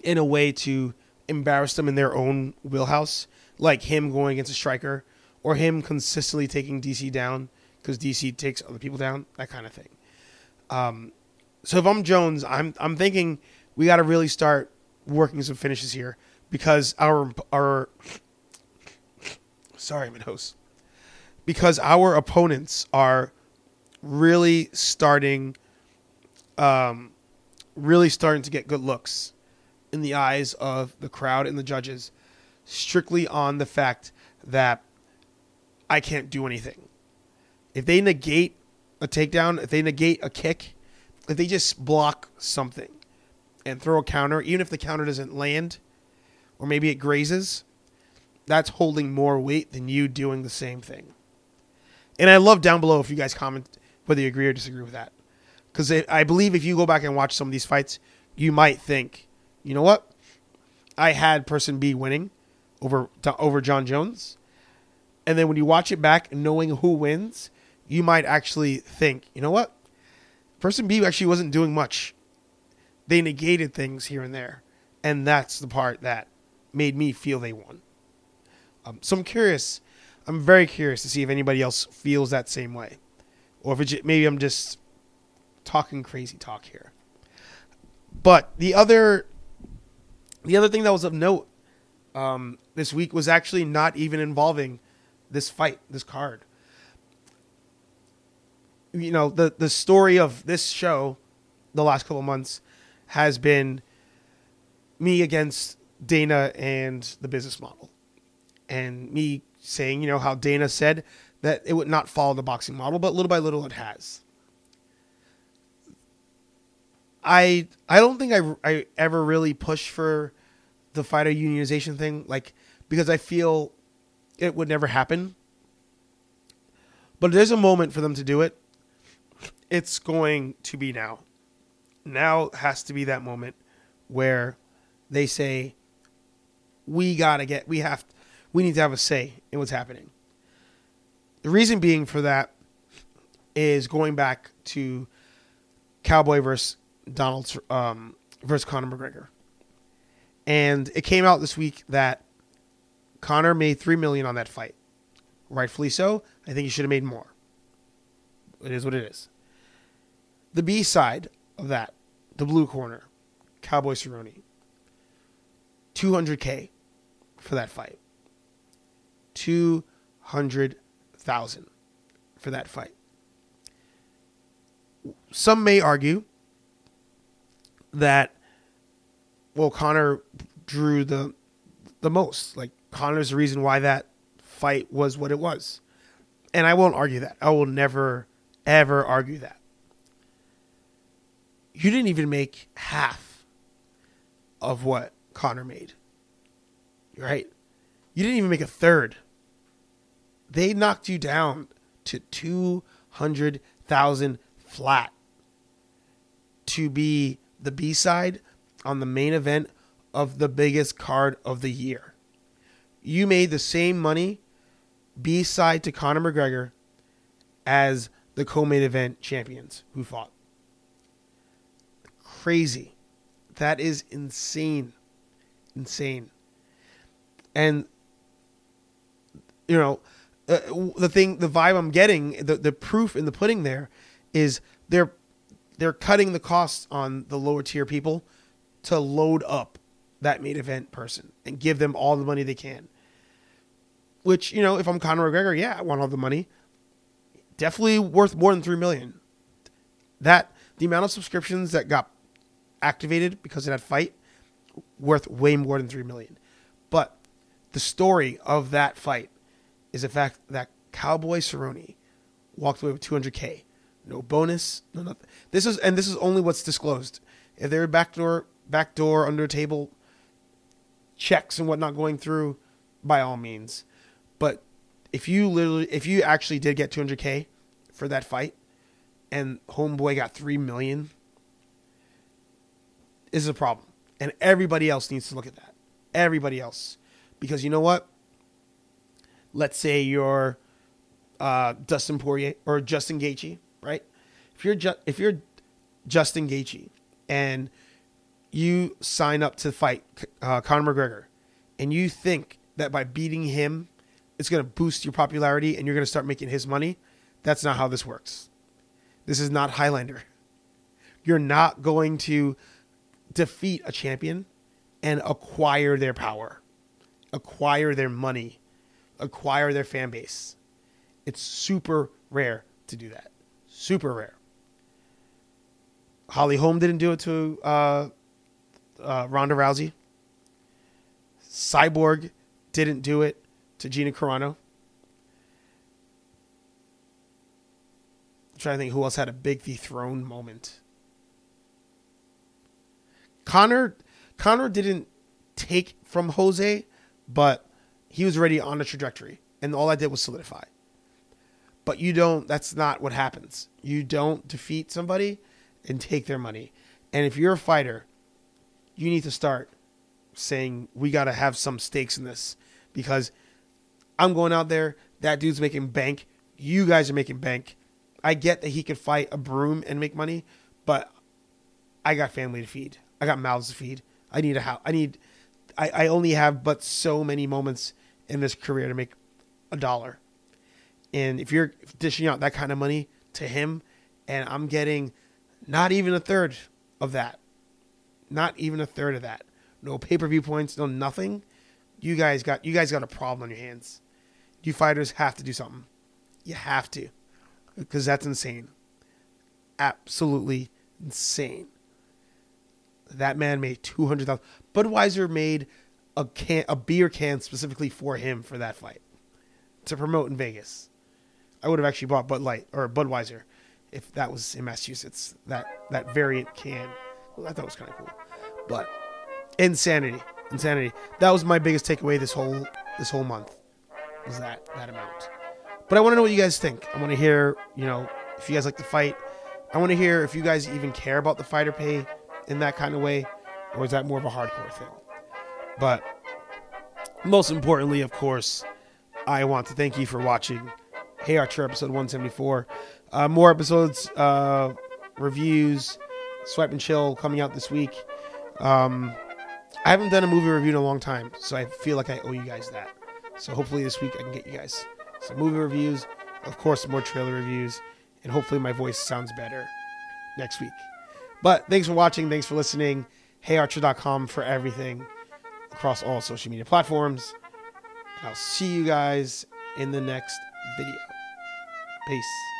in 0.03 0.19
a 0.19 0.25
way 0.25 0.53
to 0.53 0.95
embarrass 1.27 1.75
them 1.75 1.89
in 1.89 1.95
their 1.95 2.15
own 2.15 2.55
wheelhouse, 2.63 3.27
like 3.59 3.83
him 3.83 4.13
going 4.13 4.35
against 4.35 4.51
a 4.51 4.55
striker 4.55 5.05
or 5.43 5.55
him 5.55 5.83
consistently 5.83 6.47
taking 6.47 6.81
DC 6.81 7.11
down 7.11 7.49
because 7.83 7.99
DC 7.99 8.37
takes 8.37 8.63
other 8.69 8.79
people 8.79 8.99
down, 8.99 9.27
that 9.37 9.49
kind 9.49 9.67
of 9.67 9.73
thing. 9.73 9.89
Um, 10.71 11.13
so 11.65 11.79
if 11.79 11.87
I'm 11.87 12.03
Jones, 12.03 12.45
I'm 12.45 12.75
I'm 12.79 12.97
thinking 12.97 13.39
we 13.77 13.87
got 13.87 13.97
to 13.97 14.03
really 14.03 14.29
start 14.29 14.71
working 15.07 15.43
some 15.43 15.57
finishes 15.57 15.93
here 15.93 16.17
because 16.51 16.95
our 16.99 17.33
our 17.53 17.89
sorry, 19.79 20.11
my 20.11 20.19
nose 20.27 20.55
because 21.49 21.79
our 21.79 22.15
opponents 22.15 22.87
are 22.93 23.33
really 24.03 24.69
starting 24.75 25.57
um 26.59 27.11
really 27.75 28.11
starting 28.11 28.43
to 28.43 28.51
get 28.51 28.69
good 28.69 28.83
looks 28.83 29.33
in 29.91 30.03
the 30.03 30.13
eyes 30.13 30.53
of 30.55 30.95
the 31.01 31.09
crowd 31.09 31.47
and 31.47 31.59
the 31.59 31.63
judges 31.63 32.13
strictly 32.67 33.27
on 33.27 33.57
the 33.57 33.65
fact 33.65 34.13
that 34.47 34.83
I 35.89 36.01
can't 36.01 36.29
do 36.29 36.45
anything. 36.45 36.87
If 37.73 37.87
they 37.87 38.03
negate 38.03 38.55
a 39.01 39.09
takedown, 39.09 39.63
if 39.63 39.71
they 39.71 39.81
negate 39.81 40.21
a 40.23 40.29
kick, 40.29 40.75
if 41.31 41.39
they 41.39 41.47
just 41.47 41.83
block 41.83 42.29
something 42.37 42.91
and 43.65 43.81
throw 43.81 44.01
a 44.01 44.05
counter, 44.05 44.43
even 44.43 44.61
if 44.61 44.69
the 44.69 44.77
counter 44.77 45.07
doesn't 45.07 45.35
land, 45.35 45.79
or 46.59 46.67
maybe 46.67 46.91
it 46.91 46.97
grazes, 46.97 47.65
that's 48.49 48.71
holding 48.71 49.13
more 49.13 49.39
weight 49.39 49.73
than 49.73 49.89
you 49.89 50.09
doing 50.09 50.43
the 50.43 50.51
same 50.51 50.81
thing. 50.81 51.15
And 52.19 52.29
I 52.29 52.39
love 52.39 52.61
down 52.61 52.81
below 52.81 52.99
if 52.99 53.11
you 53.11 53.17
guys 53.17 53.35
comment 53.35 53.79
whether 54.07 54.21
you 54.21 54.27
agree 54.27 54.47
or 54.47 54.53
disagree 54.53 54.83
with 54.83 54.93
that. 54.93 55.13
Because 55.71 55.93
I 56.09 56.25
believe 56.25 56.55
if 56.55 56.65
you 56.65 56.75
go 56.75 56.87
back 56.87 57.05
and 57.05 57.15
watch 57.15 57.35
some 57.35 57.49
of 57.49 57.53
these 57.53 57.65
fights, 57.65 57.99
you 58.35 58.51
might 58.51 58.81
think, 58.81 59.29
you 59.63 59.75
know 59.75 59.83
what? 59.83 60.11
I 60.97 61.13
had 61.13 61.47
person 61.47 61.79
B 61.79 61.95
winning 61.95 62.31
over 62.81 63.09
over 63.39 63.61
Jon 63.61 63.87
Jones. 63.87 64.37
And 65.27 65.39
then 65.39 65.47
when 65.47 65.57
you 65.57 65.65
watch 65.65 65.93
it 65.93 66.01
back, 66.01 66.33
knowing 66.33 66.77
who 66.79 66.95
wins, 66.95 67.51
you 67.87 68.03
might 68.03 68.25
actually 68.25 68.79
think, 68.79 69.25
you 69.35 69.43
know 69.43 69.51
what? 69.51 69.73
Person 70.59 70.89
B 70.89 71.05
actually 71.05 71.27
wasn't 71.27 71.53
doing 71.53 71.75
much. 71.75 72.15
They 73.07 73.23
negated 73.23 73.75
things 73.75 74.07
here 74.07 74.23
and 74.23 74.35
there. 74.35 74.63
And 75.05 75.27
that's 75.27 75.61
the 75.61 75.69
part 75.69 76.01
that 76.01 76.29
made 76.73 76.97
me 76.97 77.13
feel 77.13 77.39
they 77.39 77.53
won. 77.53 77.83
Um, 78.89 78.99
so 79.03 79.17
I'm 79.17 79.25
curious. 79.25 79.81
I'm 80.27 80.41
very 80.41 80.67
curious 80.67 81.03
to 81.03 81.09
see 81.09 81.23
if 81.23 81.29
anybody 81.29 81.63
else 81.63 81.87
feels 81.87 82.31
that 82.31 82.49
same 82.49 82.75
way. 82.75 82.99
Or 83.63 83.75
if 83.75 83.93
it, 83.93 84.05
maybe 84.05 84.25
I'm 84.25 84.39
just 84.39 84.79
talking 85.65 86.03
crazy 86.03 86.37
talk 86.37 86.65
here. 86.65 86.93
But 88.23 88.51
the 88.57 88.75
other 88.75 89.27
the 90.45 90.57
other 90.57 90.69
thing 90.69 90.85
that 90.85 90.93
was 90.93 91.05
of 91.05 91.13
note 91.13 91.47
um, 92.15 92.59
this 92.75 92.93
week 92.93 93.13
was 93.13 93.29
actually 93.29 93.65
not 93.65 93.97
even 93.97 94.21
involving 94.21 94.81
this 95.31 95.51
fight, 95.51 95.79
this 95.91 96.05
card 96.05 96.45
you 98.93 99.11
know 99.11 99.29
the 99.29 99.53
the 99.59 99.69
story 99.69 100.19
of 100.19 100.45
this 100.47 100.69
show 100.69 101.17
the 101.75 101.85
last 101.85 102.05
couple 102.05 102.23
months 102.23 102.61
has 103.09 103.39
been 103.39 103.81
me 104.99 105.23
against 105.23 105.79
Dana 106.05 106.53
and 106.55 107.17
the 107.21 107.29
business 107.29 107.61
model. 107.61 107.91
And 108.69 109.11
me 109.13 109.43
saying, 109.59 110.03
you 110.03 110.09
know, 110.09 110.19
how 110.19 110.35
Dana 110.35 110.69
said 110.69 111.05
that 111.43 111.63
it 111.65 111.73
would 111.73 111.89
not 111.89 112.09
follow 112.09 112.35
the 112.35 112.43
boxing 112.43 112.75
model, 112.75 112.99
but 112.99 113.15
little 113.15 113.29
by 113.29 113.39
little 113.39 113.65
it 113.65 113.73
has. 113.73 114.21
I 117.25 117.69
I 117.89 118.01
don't 118.01 118.19
think 118.19 118.33
I 118.33 118.55
I 118.65 118.87
ever 118.97 119.25
really 119.25 119.55
pushed 119.55 119.91
for 119.91 120.33
the 120.95 121.05
fighter 121.05 121.31
unionization 121.31 121.97
thing, 121.99 122.25
like 122.27 122.55
because 122.89 123.11
I 123.11 123.17
feel 123.17 123.73
it 124.39 124.55
would 124.55 124.69
never 124.69 124.87
happen. 124.87 125.35
But 127.21 127.33
there's 127.33 127.51
a 127.51 127.57
moment 127.57 127.93
for 127.93 128.01
them 128.01 128.15
to 128.15 128.25
do 128.25 128.41
it. 128.41 128.57
It's 129.71 129.99
going 129.99 130.55
to 130.63 130.77
be 130.77 130.93
now. 130.93 131.21
Now 132.05 132.51
has 132.55 132.83
to 132.85 132.93
be 132.93 133.05
that 133.05 133.23
moment 133.23 133.57
where 134.07 134.57
they 135.11 135.27
say, 135.27 135.75
"We 136.87 137.17
gotta 137.17 137.45
get. 137.45 137.69
We 137.69 137.81
have. 137.81 138.05
We 138.53 138.63
need 138.63 138.75
to 138.75 138.81
have 138.81 138.93
a 138.93 138.97
say 138.97 139.35
in 139.53 139.59
what's 139.59 139.71
happening." 139.71 140.11
The 141.43 141.51
reason 141.51 141.79
being 141.79 142.05
for 142.05 142.21
that 142.23 142.53
is 143.55 143.89
going 143.89 144.15
back 144.15 144.51
to 144.65 145.07
Cowboy 146.03 146.41
versus 146.41 146.77
Donald 147.13 147.53
um, 147.71 148.17
versus 148.43 148.65
Conor 148.65 148.97
McGregor, 148.97 149.29
and 150.47 150.91
it 150.95 151.03
came 151.03 151.25
out 151.25 151.41
this 151.41 151.57
week 151.57 151.85
that 151.89 152.23
Conor 153.21 153.55
made 153.55 153.79
three 153.79 153.97
million 153.97 154.27
on 154.27 154.35
that 154.37 154.49
fight, 154.49 154.75
rightfully 155.51 155.91
so. 155.91 156.23
I 156.47 156.53
think 156.53 156.65
he 156.65 156.69
should 156.69 156.85
have 156.85 156.91
made 156.91 157.05
more. 157.05 157.27
It 158.65 158.73
is 158.73 158.85
what 158.85 158.95
it 158.95 159.05
is. 159.05 159.29
The 160.55 160.63
B 160.63 160.83
side 160.83 161.29
of 161.57 161.69
that, 161.69 161.93
the 162.37 162.45
blue 162.45 162.67
corner, 162.67 163.05
Cowboy 163.63 163.93
Cerrone, 163.93 164.43
200k 165.95 166.71
for 167.37 167.55
that 167.55 167.69
fight. 167.69 167.99
200,000 169.39 171.67
for 172.37 172.51
that 172.51 172.69
fight. 172.69 172.93
Some 175.31 175.63
may 175.63 175.81
argue 175.81 176.25
that 177.93 178.35
well 179.55 179.71
Conor 179.71 180.23
drew 180.67 181.05
the 181.05 181.35
the 182.01 182.11
most. 182.11 182.57
Like 182.57 182.73
Conor's 182.91 183.31
the 183.31 183.37
reason 183.37 183.63
why 183.63 183.79
that 183.79 184.07
fight 184.43 184.93
was 184.93 185.17
what 185.17 185.31
it 185.31 185.39
was. 185.39 185.81
And 186.53 186.67
I 186.67 186.75
won't 186.75 186.97
argue 186.97 187.21
that. 187.21 187.37
I 187.41 187.51
will 187.51 187.67
never 187.67 188.27
ever 188.67 189.05
argue 189.05 189.39
that. 189.39 189.61
You 191.75 191.93
didn't 191.93 192.09
even 192.09 192.29
make 192.29 192.69
half 192.77 193.45
of 194.61 194.85
what 194.85 195.13
Conor 195.33 195.65
made. 195.65 195.93
Right? 197.17 197.47
You 198.15 198.25
didn't 198.25 198.39
even 198.39 198.51
make 198.51 198.61
a 198.61 198.67
third. 198.67 199.15
They 200.51 200.75
knocked 200.75 201.09
you 201.09 201.19
down 201.19 201.69
to 202.05 202.21
200,000 202.21 204.39
flat 204.59 205.13
to 206.67 206.91
be 206.91 207.39
the 207.61 207.73
B 207.73 207.93
side 207.93 208.41
on 208.85 209.01
the 209.01 209.07
main 209.07 209.33
event 209.33 209.71
of 210.15 210.39
the 210.39 210.49
biggest 210.49 210.99
card 210.99 211.37
of 211.45 211.61
the 211.61 211.71
year. 211.71 212.15
You 213.03 213.27
made 213.27 213.51
the 213.51 213.59
same 213.59 213.99
money 213.99 214.41
B 215.21 215.43
side 215.43 215.83
to 215.85 215.93
Conor 215.93 216.21
McGregor 216.21 216.73
as 217.67 218.11
the 218.35 218.45
co 218.45 218.65
main 218.65 218.83
event 218.83 219.21
champions 219.21 219.83
who 219.95 220.05
fought. 220.05 220.31
Crazy. 222.23 222.95
That 223.57 223.81
is 223.81 224.05
insane. 224.11 224.93
Insane. 225.75 226.31
And, 227.55 227.87
you 229.67 229.77
know, 229.77 230.01
uh, 230.49 230.61
the 230.97 231.09
thing, 231.09 231.39
the 231.39 231.49
vibe 231.49 231.77
I'm 231.77 231.91
getting, 231.91 232.33
the, 232.45 232.57
the 232.57 232.73
proof 232.73 233.15
in 233.15 233.27
the 233.27 233.33
pudding 233.33 233.63
there 233.65 233.91
is 234.33 234.61
they're 234.89 235.13
they're 235.77 235.93
cutting 235.93 236.33
the 236.33 236.41
costs 236.41 236.89
on 236.91 237.27
the 237.29 237.39
lower 237.39 237.63
tier 237.63 237.87
people 237.87 238.25
to 238.83 238.99
load 238.99 239.45
up 239.47 239.79
that 240.21 240.43
main 240.43 240.57
event 240.57 240.91
person 240.91 241.33
and 241.47 241.61
give 241.61 241.79
them 241.79 241.95
all 241.95 242.17
the 242.17 242.25
money 242.25 242.43
they 242.43 242.55
can. 242.55 242.89
Which, 244.23 244.53
you 244.53 244.61
know, 244.61 244.79
if 244.79 244.89
I'm 244.89 244.99
Conor 244.99 245.31
McGregor, 245.31 245.57
yeah, 245.57 245.77
I 245.79 245.83
want 245.83 246.01
all 246.01 246.09
the 246.09 246.17
money. 246.17 246.49
Definitely 247.57 248.01
worth 248.01 248.35
more 248.35 248.53
than 248.53 248.63
three 248.63 248.77
million. 248.77 249.21
That 250.21 250.51
the 250.79 250.87
amount 250.87 251.05
of 251.05 251.11
subscriptions 251.13 251.73
that 251.73 251.89
got 251.89 252.11
activated 252.83 253.43
because 253.43 253.67
of 253.67 253.73
that 253.73 253.81
fight 253.81 254.15
worth 254.99 255.29
way 255.29 255.57
more 255.57 255.79
than 255.79 255.89
three 255.89 256.03
million. 256.03 256.39
But 256.91 257.17
the 257.73 257.81
story 257.81 258.39
of 258.45 258.71
that 258.73 258.97
fight 258.97 259.31
is 259.93 260.03
the 260.03 260.09
fact 260.09 260.39
that 260.49 260.71
Cowboy 260.93 261.39
Cerrone 261.39 261.95
walked 262.57 262.83
away 262.83 262.93
with 262.93 263.03
200k 263.03 263.63
no 264.09 264.23
bonus, 264.23 264.83
no 264.95 265.03
nothing. 265.03 265.27
This 265.51 265.67
is 265.67 265.79
and 265.79 265.97
this 265.97 266.09
is 266.09 266.17
only 266.17 266.41
what's 266.41 266.63
disclosed. 266.63 267.21
If 267.57 267.71
there 267.71 267.83
are 267.83 267.87
backdoor 267.87 268.47
backdoor 268.69 269.27
under 269.27 269.47
table 269.47 269.91
checks 271.17 271.59
and 271.59 271.69
whatnot 271.69 271.95
going 271.95 272.19
through, 272.19 272.57
by 273.05 273.21
all 273.21 273.37
means. 273.37 273.85
But 274.39 274.63
if 275.13 275.29
you 275.29 275.49
literally 275.49 275.89
if 275.91 276.07
you 276.07 276.23
actually 276.23 276.59
did 276.59 276.77
get 276.77 276.91
200k 276.91 277.47
for 277.93 278.09
that 278.09 278.25
fight 278.25 278.55
and 279.31 279.65
homeboy 279.69 280.17
got 280.17 280.35
3 280.35 280.57
million 280.57 281.11
is 283.31 283.47
a 283.47 283.55
problem. 283.55 283.87
And 284.21 284.33
everybody 284.41 284.89
else 284.89 285.11
needs 285.11 285.29
to 285.29 285.35
look 285.35 285.47
at 285.47 285.55
that. 285.57 285.75
Everybody 286.15 286.61
else. 286.61 286.97
Because 287.39 287.63
you 287.63 287.71
know 287.71 287.81
what? 287.81 288.09
Let's 289.55 289.79
say 289.79 290.03
you're 290.03 290.59
uh, 291.41 291.75
Dustin 291.87 292.19
Poirier 292.19 292.55
or 292.67 292.81
Justin 292.81 293.19
Gaethje 293.21 293.59
right? 293.81 294.03
If 294.55 294.65
you're 294.65 294.75
ju- 294.75 294.95
if 295.07 295.19
you're 295.19 295.39
Justin 296.07 296.49
Gaethje 296.49 296.89
and 297.29 297.71
you 298.51 298.97
sign 299.01 299.43
up 299.43 299.57
to 299.57 299.73
fight 299.73 300.05
uh, 300.41 300.61
Conor 300.61 300.95
McGregor, 300.95 301.25
and 301.79 301.93
you 301.93 302.09
think 302.09 302.59
that 302.77 302.91
by 302.91 303.05
beating 303.05 303.45
him, 303.45 303.89
it's 304.39 304.49
going 304.49 304.63
to 304.63 304.69
boost 304.69 305.05
your 305.05 305.13
popularity 305.13 305.77
and 305.77 305.87
you're 305.87 305.95
going 305.95 306.03
to 306.03 306.07
start 306.11 306.27
making 306.27 306.49
his 306.49 306.67
money, 306.67 306.97
that's 307.43 307.63
not 307.63 307.77
how 307.77 307.89
this 307.89 308.07
works. 308.07 308.49
This 309.27 309.41
is 309.41 309.51
not 309.51 309.71
Highlander. 309.71 310.23
You're 311.25 311.39
not 311.39 311.83
going 311.83 312.19
to 312.19 312.57
defeat 313.35 313.83
a 313.85 313.93
champion 313.93 314.47
and 315.03 315.21
acquire 315.25 315.99
their 315.99 316.15
power, 316.15 316.61
acquire 317.33 317.95
their 317.95 318.09
money, 318.09 318.59
acquire 319.19 319.73
their 319.73 319.85
fan 319.85 320.11
base. 320.11 320.57
It's 321.27 321.41
super 321.41 322.11
rare 322.31 322.65
to 322.87 322.97
do 322.97 323.09
that. 323.11 323.31
Super 323.67 324.15
rare. 324.15 324.35
Holly 326.31 326.57
Holm 326.57 326.79
didn't 326.79 326.99
do 326.99 327.13
it 327.13 327.21
to 327.21 327.59
uh, 327.65 328.09
uh, 329.03 329.27
Ronda 329.29 329.55
Rousey. 329.55 329.93
Cyborg 331.43 332.31
didn't 332.73 333.01
do 333.01 333.23
it 333.23 333.37
to 333.79 333.89
Gina 333.89 334.13
Carano. 334.13 334.57
I'm 338.53 338.59
trying 338.59 338.75
to 338.75 338.79
think 338.79 338.93
who 338.93 339.05
else 339.05 339.17
had 339.17 339.29
a 339.29 339.33
big 339.33 339.63
dethrone 339.63 340.25
moment. 340.25 340.81
Conor 343.45 343.97
Conor 344.37 344.69
didn't 344.69 345.09
take 345.57 345.97
from 346.05 346.31
Jose, 346.31 346.85
but 347.27 347.65
he 348.09 348.25
was 348.25 348.37
already 348.37 348.61
on 348.61 348.81
a 348.81 348.85
trajectory, 348.85 349.41
and 349.61 349.75
all 349.75 349.91
I 349.91 349.97
did 349.97 350.09
was 350.09 350.23
solidify. 350.23 350.65
But 351.85 351.99
you 351.99 352.13
don't, 352.13 352.47
that's 352.47 352.77
not 352.77 353.01
what 353.01 353.13
happens. 353.13 353.69
You 353.83 354.03
don't 354.03 354.47
defeat 354.47 354.91
somebody 354.91 355.39
and 355.87 356.01
take 356.01 356.27
their 356.27 356.39
money. 356.39 356.73
And 357.13 357.25
if 357.25 357.37
you're 357.37 357.55
a 357.55 357.59
fighter, 357.59 358.05
you 358.95 359.09
need 359.09 359.23
to 359.23 359.31
start 359.31 359.71
saying, 360.35 360.89
we 360.95 361.11
got 361.11 361.25
to 361.25 361.33
have 361.33 361.57
some 361.57 361.79
stakes 361.79 362.19
in 362.19 362.25
this 362.25 362.57
because 362.93 363.33
I'm 364.19 364.35
going 364.35 364.53
out 364.53 364.69
there. 364.69 364.97
That 365.21 365.41
dude's 365.41 365.61
making 365.61 365.89
bank. 365.89 366.27
You 366.57 366.87
guys 366.87 367.09
are 367.09 367.15
making 367.15 367.39
bank. 367.39 367.77
I 368.23 368.35
get 368.35 368.61
that 368.63 368.69
he 368.69 368.83
could 368.83 368.99
fight 368.99 369.29
a 369.33 369.39
broom 369.39 369.85
and 369.87 369.99
make 370.01 370.15
money, 370.15 370.45
but 370.85 371.11
I 372.05 372.15
got 372.15 372.33
family 372.33 372.61
to 372.61 372.67
feed. 372.67 372.99
I 373.21 373.27
got 373.27 373.39
mouths 373.39 373.69
to 373.69 373.75
feed. 373.75 374.03
I 374.33 374.41
need 374.41 374.57
a 374.57 374.61
house. 374.61 374.81
I 374.85 374.93
need. 374.93 375.19
I, 375.77 375.91
I 375.91 376.07
only 376.09 376.33
have 376.33 376.63
but 376.63 376.83
so 376.83 377.23
many 377.23 377.47
moments 377.47 377.95
in 378.29 378.41
this 378.41 378.55
career 378.55 378.89
to 378.89 378.95
make 378.95 379.13
a 379.73 379.77
dollar. 379.77 380.19
And 381.13 381.41
if 381.41 381.53
you're 381.53 381.73
dishing 381.99 382.27
out 382.27 382.41
that 382.41 382.53
kind 382.53 382.71
of 382.71 382.79
money 382.79 383.09
to 383.35 383.49
him, 383.49 383.83
and 384.27 384.49
I'm 384.49 384.67
getting 384.67 385.13
not 385.67 385.93
even 385.93 386.13
a 386.15 386.21
third 386.21 386.57
of 387.01 387.13
that, 387.13 387.39
not 388.31 388.59
even 388.59 388.81
a 388.81 388.87
third 388.87 389.15
of 389.15 389.23
that, 389.23 389.45
no 389.83 389.99
pay 389.99 390.19
per 390.19 390.29
view 390.29 390.43
points, 390.43 390.77
no 390.77 390.87
nothing, 390.87 391.43
you 392.01 392.15
guys 392.15 392.43
got 392.43 392.65
you 392.65 392.73
guys 392.73 392.93
got 392.93 393.03
a 393.03 393.07
problem 393.07 393.45
on 393.45 393.51
your 393.51 393.59
hands. 393.59 394.01
You 394.63 394.73
fighters 394.73 395.13
have 395.13 395.35
to 395.37 395.43
do 395.43 395.53
something. 395.53 395.87
You 396.45 396.55
have 396.55 396.91
to, 396.93 397.09
because 397.77 398.05
that's 398.05 398.27
insane. 398.27 398.69
Absolutely 399.79 400.71
insane. 401.03 401.69
That 403.11 403.39
man 403.39 403.61
made 403.61 403.83
two 403.83 404.07
hundred 404.07 404.27
thousand. 404.27 404.45
Budweiser 404.75 405.31
made 405.31 405.67
a 406.19 406.25
can, 406.25 406.65
a 406.69 406.75
beer 406.75 407.09
can 407.09 407.41
specifically 407.41 407.89
for 407.89 408.17
him 408.17 408.43
for 408.43 408.59
that 408.59 408.75
fight 408.75 409.01
to 409.85 409.97
promote 409.97 410.29
in 410.29 410.37
Vegas. 410.37 410.91
I 411.63 411.69
would 411.69 411.79
have 411.79 411.87
actually 411.87 412.07
bought 412.07 412.27
Bud 412.27 412.43
Light 412.43 412.67
or 412.73 412.89
Budweiser 412.89 413.43
if 413.93 414.13
that 414.13 414.31
was 414.31 414.57
in 414.57 414.65
Massachusetts. 414.65 415.37
That 415.47 415.67
that 415.91 416.13
variant 416.13 416.53
can. 416.55 416.89
I 417.39 417.53
thought 417.53 417.61
it 417.61 417.65
was 417.65 417.77
kind 417.77 417.91
of 417.91 417.97
cool, 417.97 418.11
but 418.69 418.91
insanity, 419.61 420.21
insanity. 420.51 420.93
That 421.21 421.31
was 421.31 421.45
my 421.45 421.61
biggest 421.61 421.87
takeaway 421.87 422.19
this 422.19 422.33
whole 422.33 422.67
this 422.99 423.11
whole 423.11 423.25
month 423.25 423.57
was 424.27 424.41
that 424.41 424.67
that 424.75 424.89
amount. 424.89 425.31
But 425.89 425.99
I 425.99 426.01
want 426.01 426.13
to 426.13 426.17
know 426.17 426.23
what 426.23 426.33
you 426.33 426.37
guys 426.37 426.59
think. 426.59 426.85
I 426.95 426.99
want 426.99 427.13
to 427.13 427.17
hear, 427.17 427.57
you 427.77 427.87
know, 427.87 428.09
if 428.37 428.51
you 428.51 428.57
guys 428.57 428.65
like 428.65 428.77
the 428.77 428.83
fight. 428.83 429.17
I 429.73 429.79
want 429.79 429.91
to 429.91 429.97
hear 429.97 430.25
if 430.25 430.35
you 430.35 430.43
guys 430.43 430.69
even 430.69 430.93
care 430.93 431.19
about 431.19 431.39
the 431.39 431.45
fighter 431.45 431.73
pay 431.73 432.05
in 432.49 432.59
that 432.59 432.77
kind 432.77 432.95
of 432.95 433.03
way, 433.03 433.25
or 433.77 433.85
is 433.85 433.93
that 433.93 434.07
more 434.07 434.19
of 434.19 434.25
a 434.25 434.31
hardcore 434.31 434.73
thing? 434.73 434.89
But 435.79 436.03
most 437.25 437.51
importantly, 437.51 438.01
of 438.01 438.11
course, 438.13 438.65
I 439.27 439.45
want 439.45 439.67
to 439.69 439.75
thank 439.75 439.99
you 439.99 440.07
for 440.07 440.21
watching 440.21 440.71
Hey 441.23 441.37
Archer 441.37 441.65
episode 441.65 441.91
174. 441.91 442.67
Uh, 443.13 443.29
more 443.29 443.51
episodes, 443.51 444.11
uh, 444.17 444.73
reviews, 445.19 445.99
Swipe 446.45 446.71
and 446.71 446.81
Chill 446.81 447.15
coming 447.17 447.41
out 447.41 447.55
this 447.55 447.71
week. 447.71 447.95
Um, 448.61 449.13
I 449.85 449.91
haven't 449.91 450.11
done 450.11 450.25
a 450.25 450.27
movie 450.27 450.49
review 450.49 450.71
in 450.71 450.77
a 450.77 450.81
long 450.81 451.01
time, 451.01 451.31
so 451.39 451.57
I 451.57 451.67
feel 451.67 451.97
like 451.97 452.11
I 452.11 452.19
owe 452.21 452.33
you 452.33 452.43
guys 452.43 452.71
that. 452.71 452.91
So 453.39 453.55
hopefully 453.55 453.85
this 453.85 454.01
week 454.01 454.13
I 454.19 454.23
can 454.23 454.33
get 454.33 454.47
you 454.47 454.53
guys 454.53 454.85
some 455.21 455.37
movie 455.37 455.59
reviews, 455.59 456.07
of 456.45 456.59
course, 456.59 456.87
more 456.89 457.01
trailer 457.01 457.33
reviews, 457.33 457.81
and 458.25 458.33
hopefully 458.33 458.61
my 458.61 458.73
voice 458.73 458.99
sounds 458.99 459.33
better 459.37 459.67
next 460.37 460.61
week. 460.61 460.73
But 461.43 461.67
thanks 461.69 461.87
for 461.87 461.95
watching. 461.95 462.29
Thanks 462.29 462.47
for 462.47 462.55
listening. 462.55 463.07
HeyArcher.com 463.47 464.27
for 464.27 464.43
everything 464.43 465.07
across 465.79 466.03
all 466.03 466.21
social 466.21 466.51
media 466.51 466.65
platforms. 466.65 467.33
And 468.19 468.29
I'll 468.29 468.35
see 468.35 468.67
you 468.67 468.85
guys 468.85 469.47
in 469.79 469.93
the 469.93 470.01
next 470.01 470.37
video. 470.77 470.99
Peace. 472.09 472.58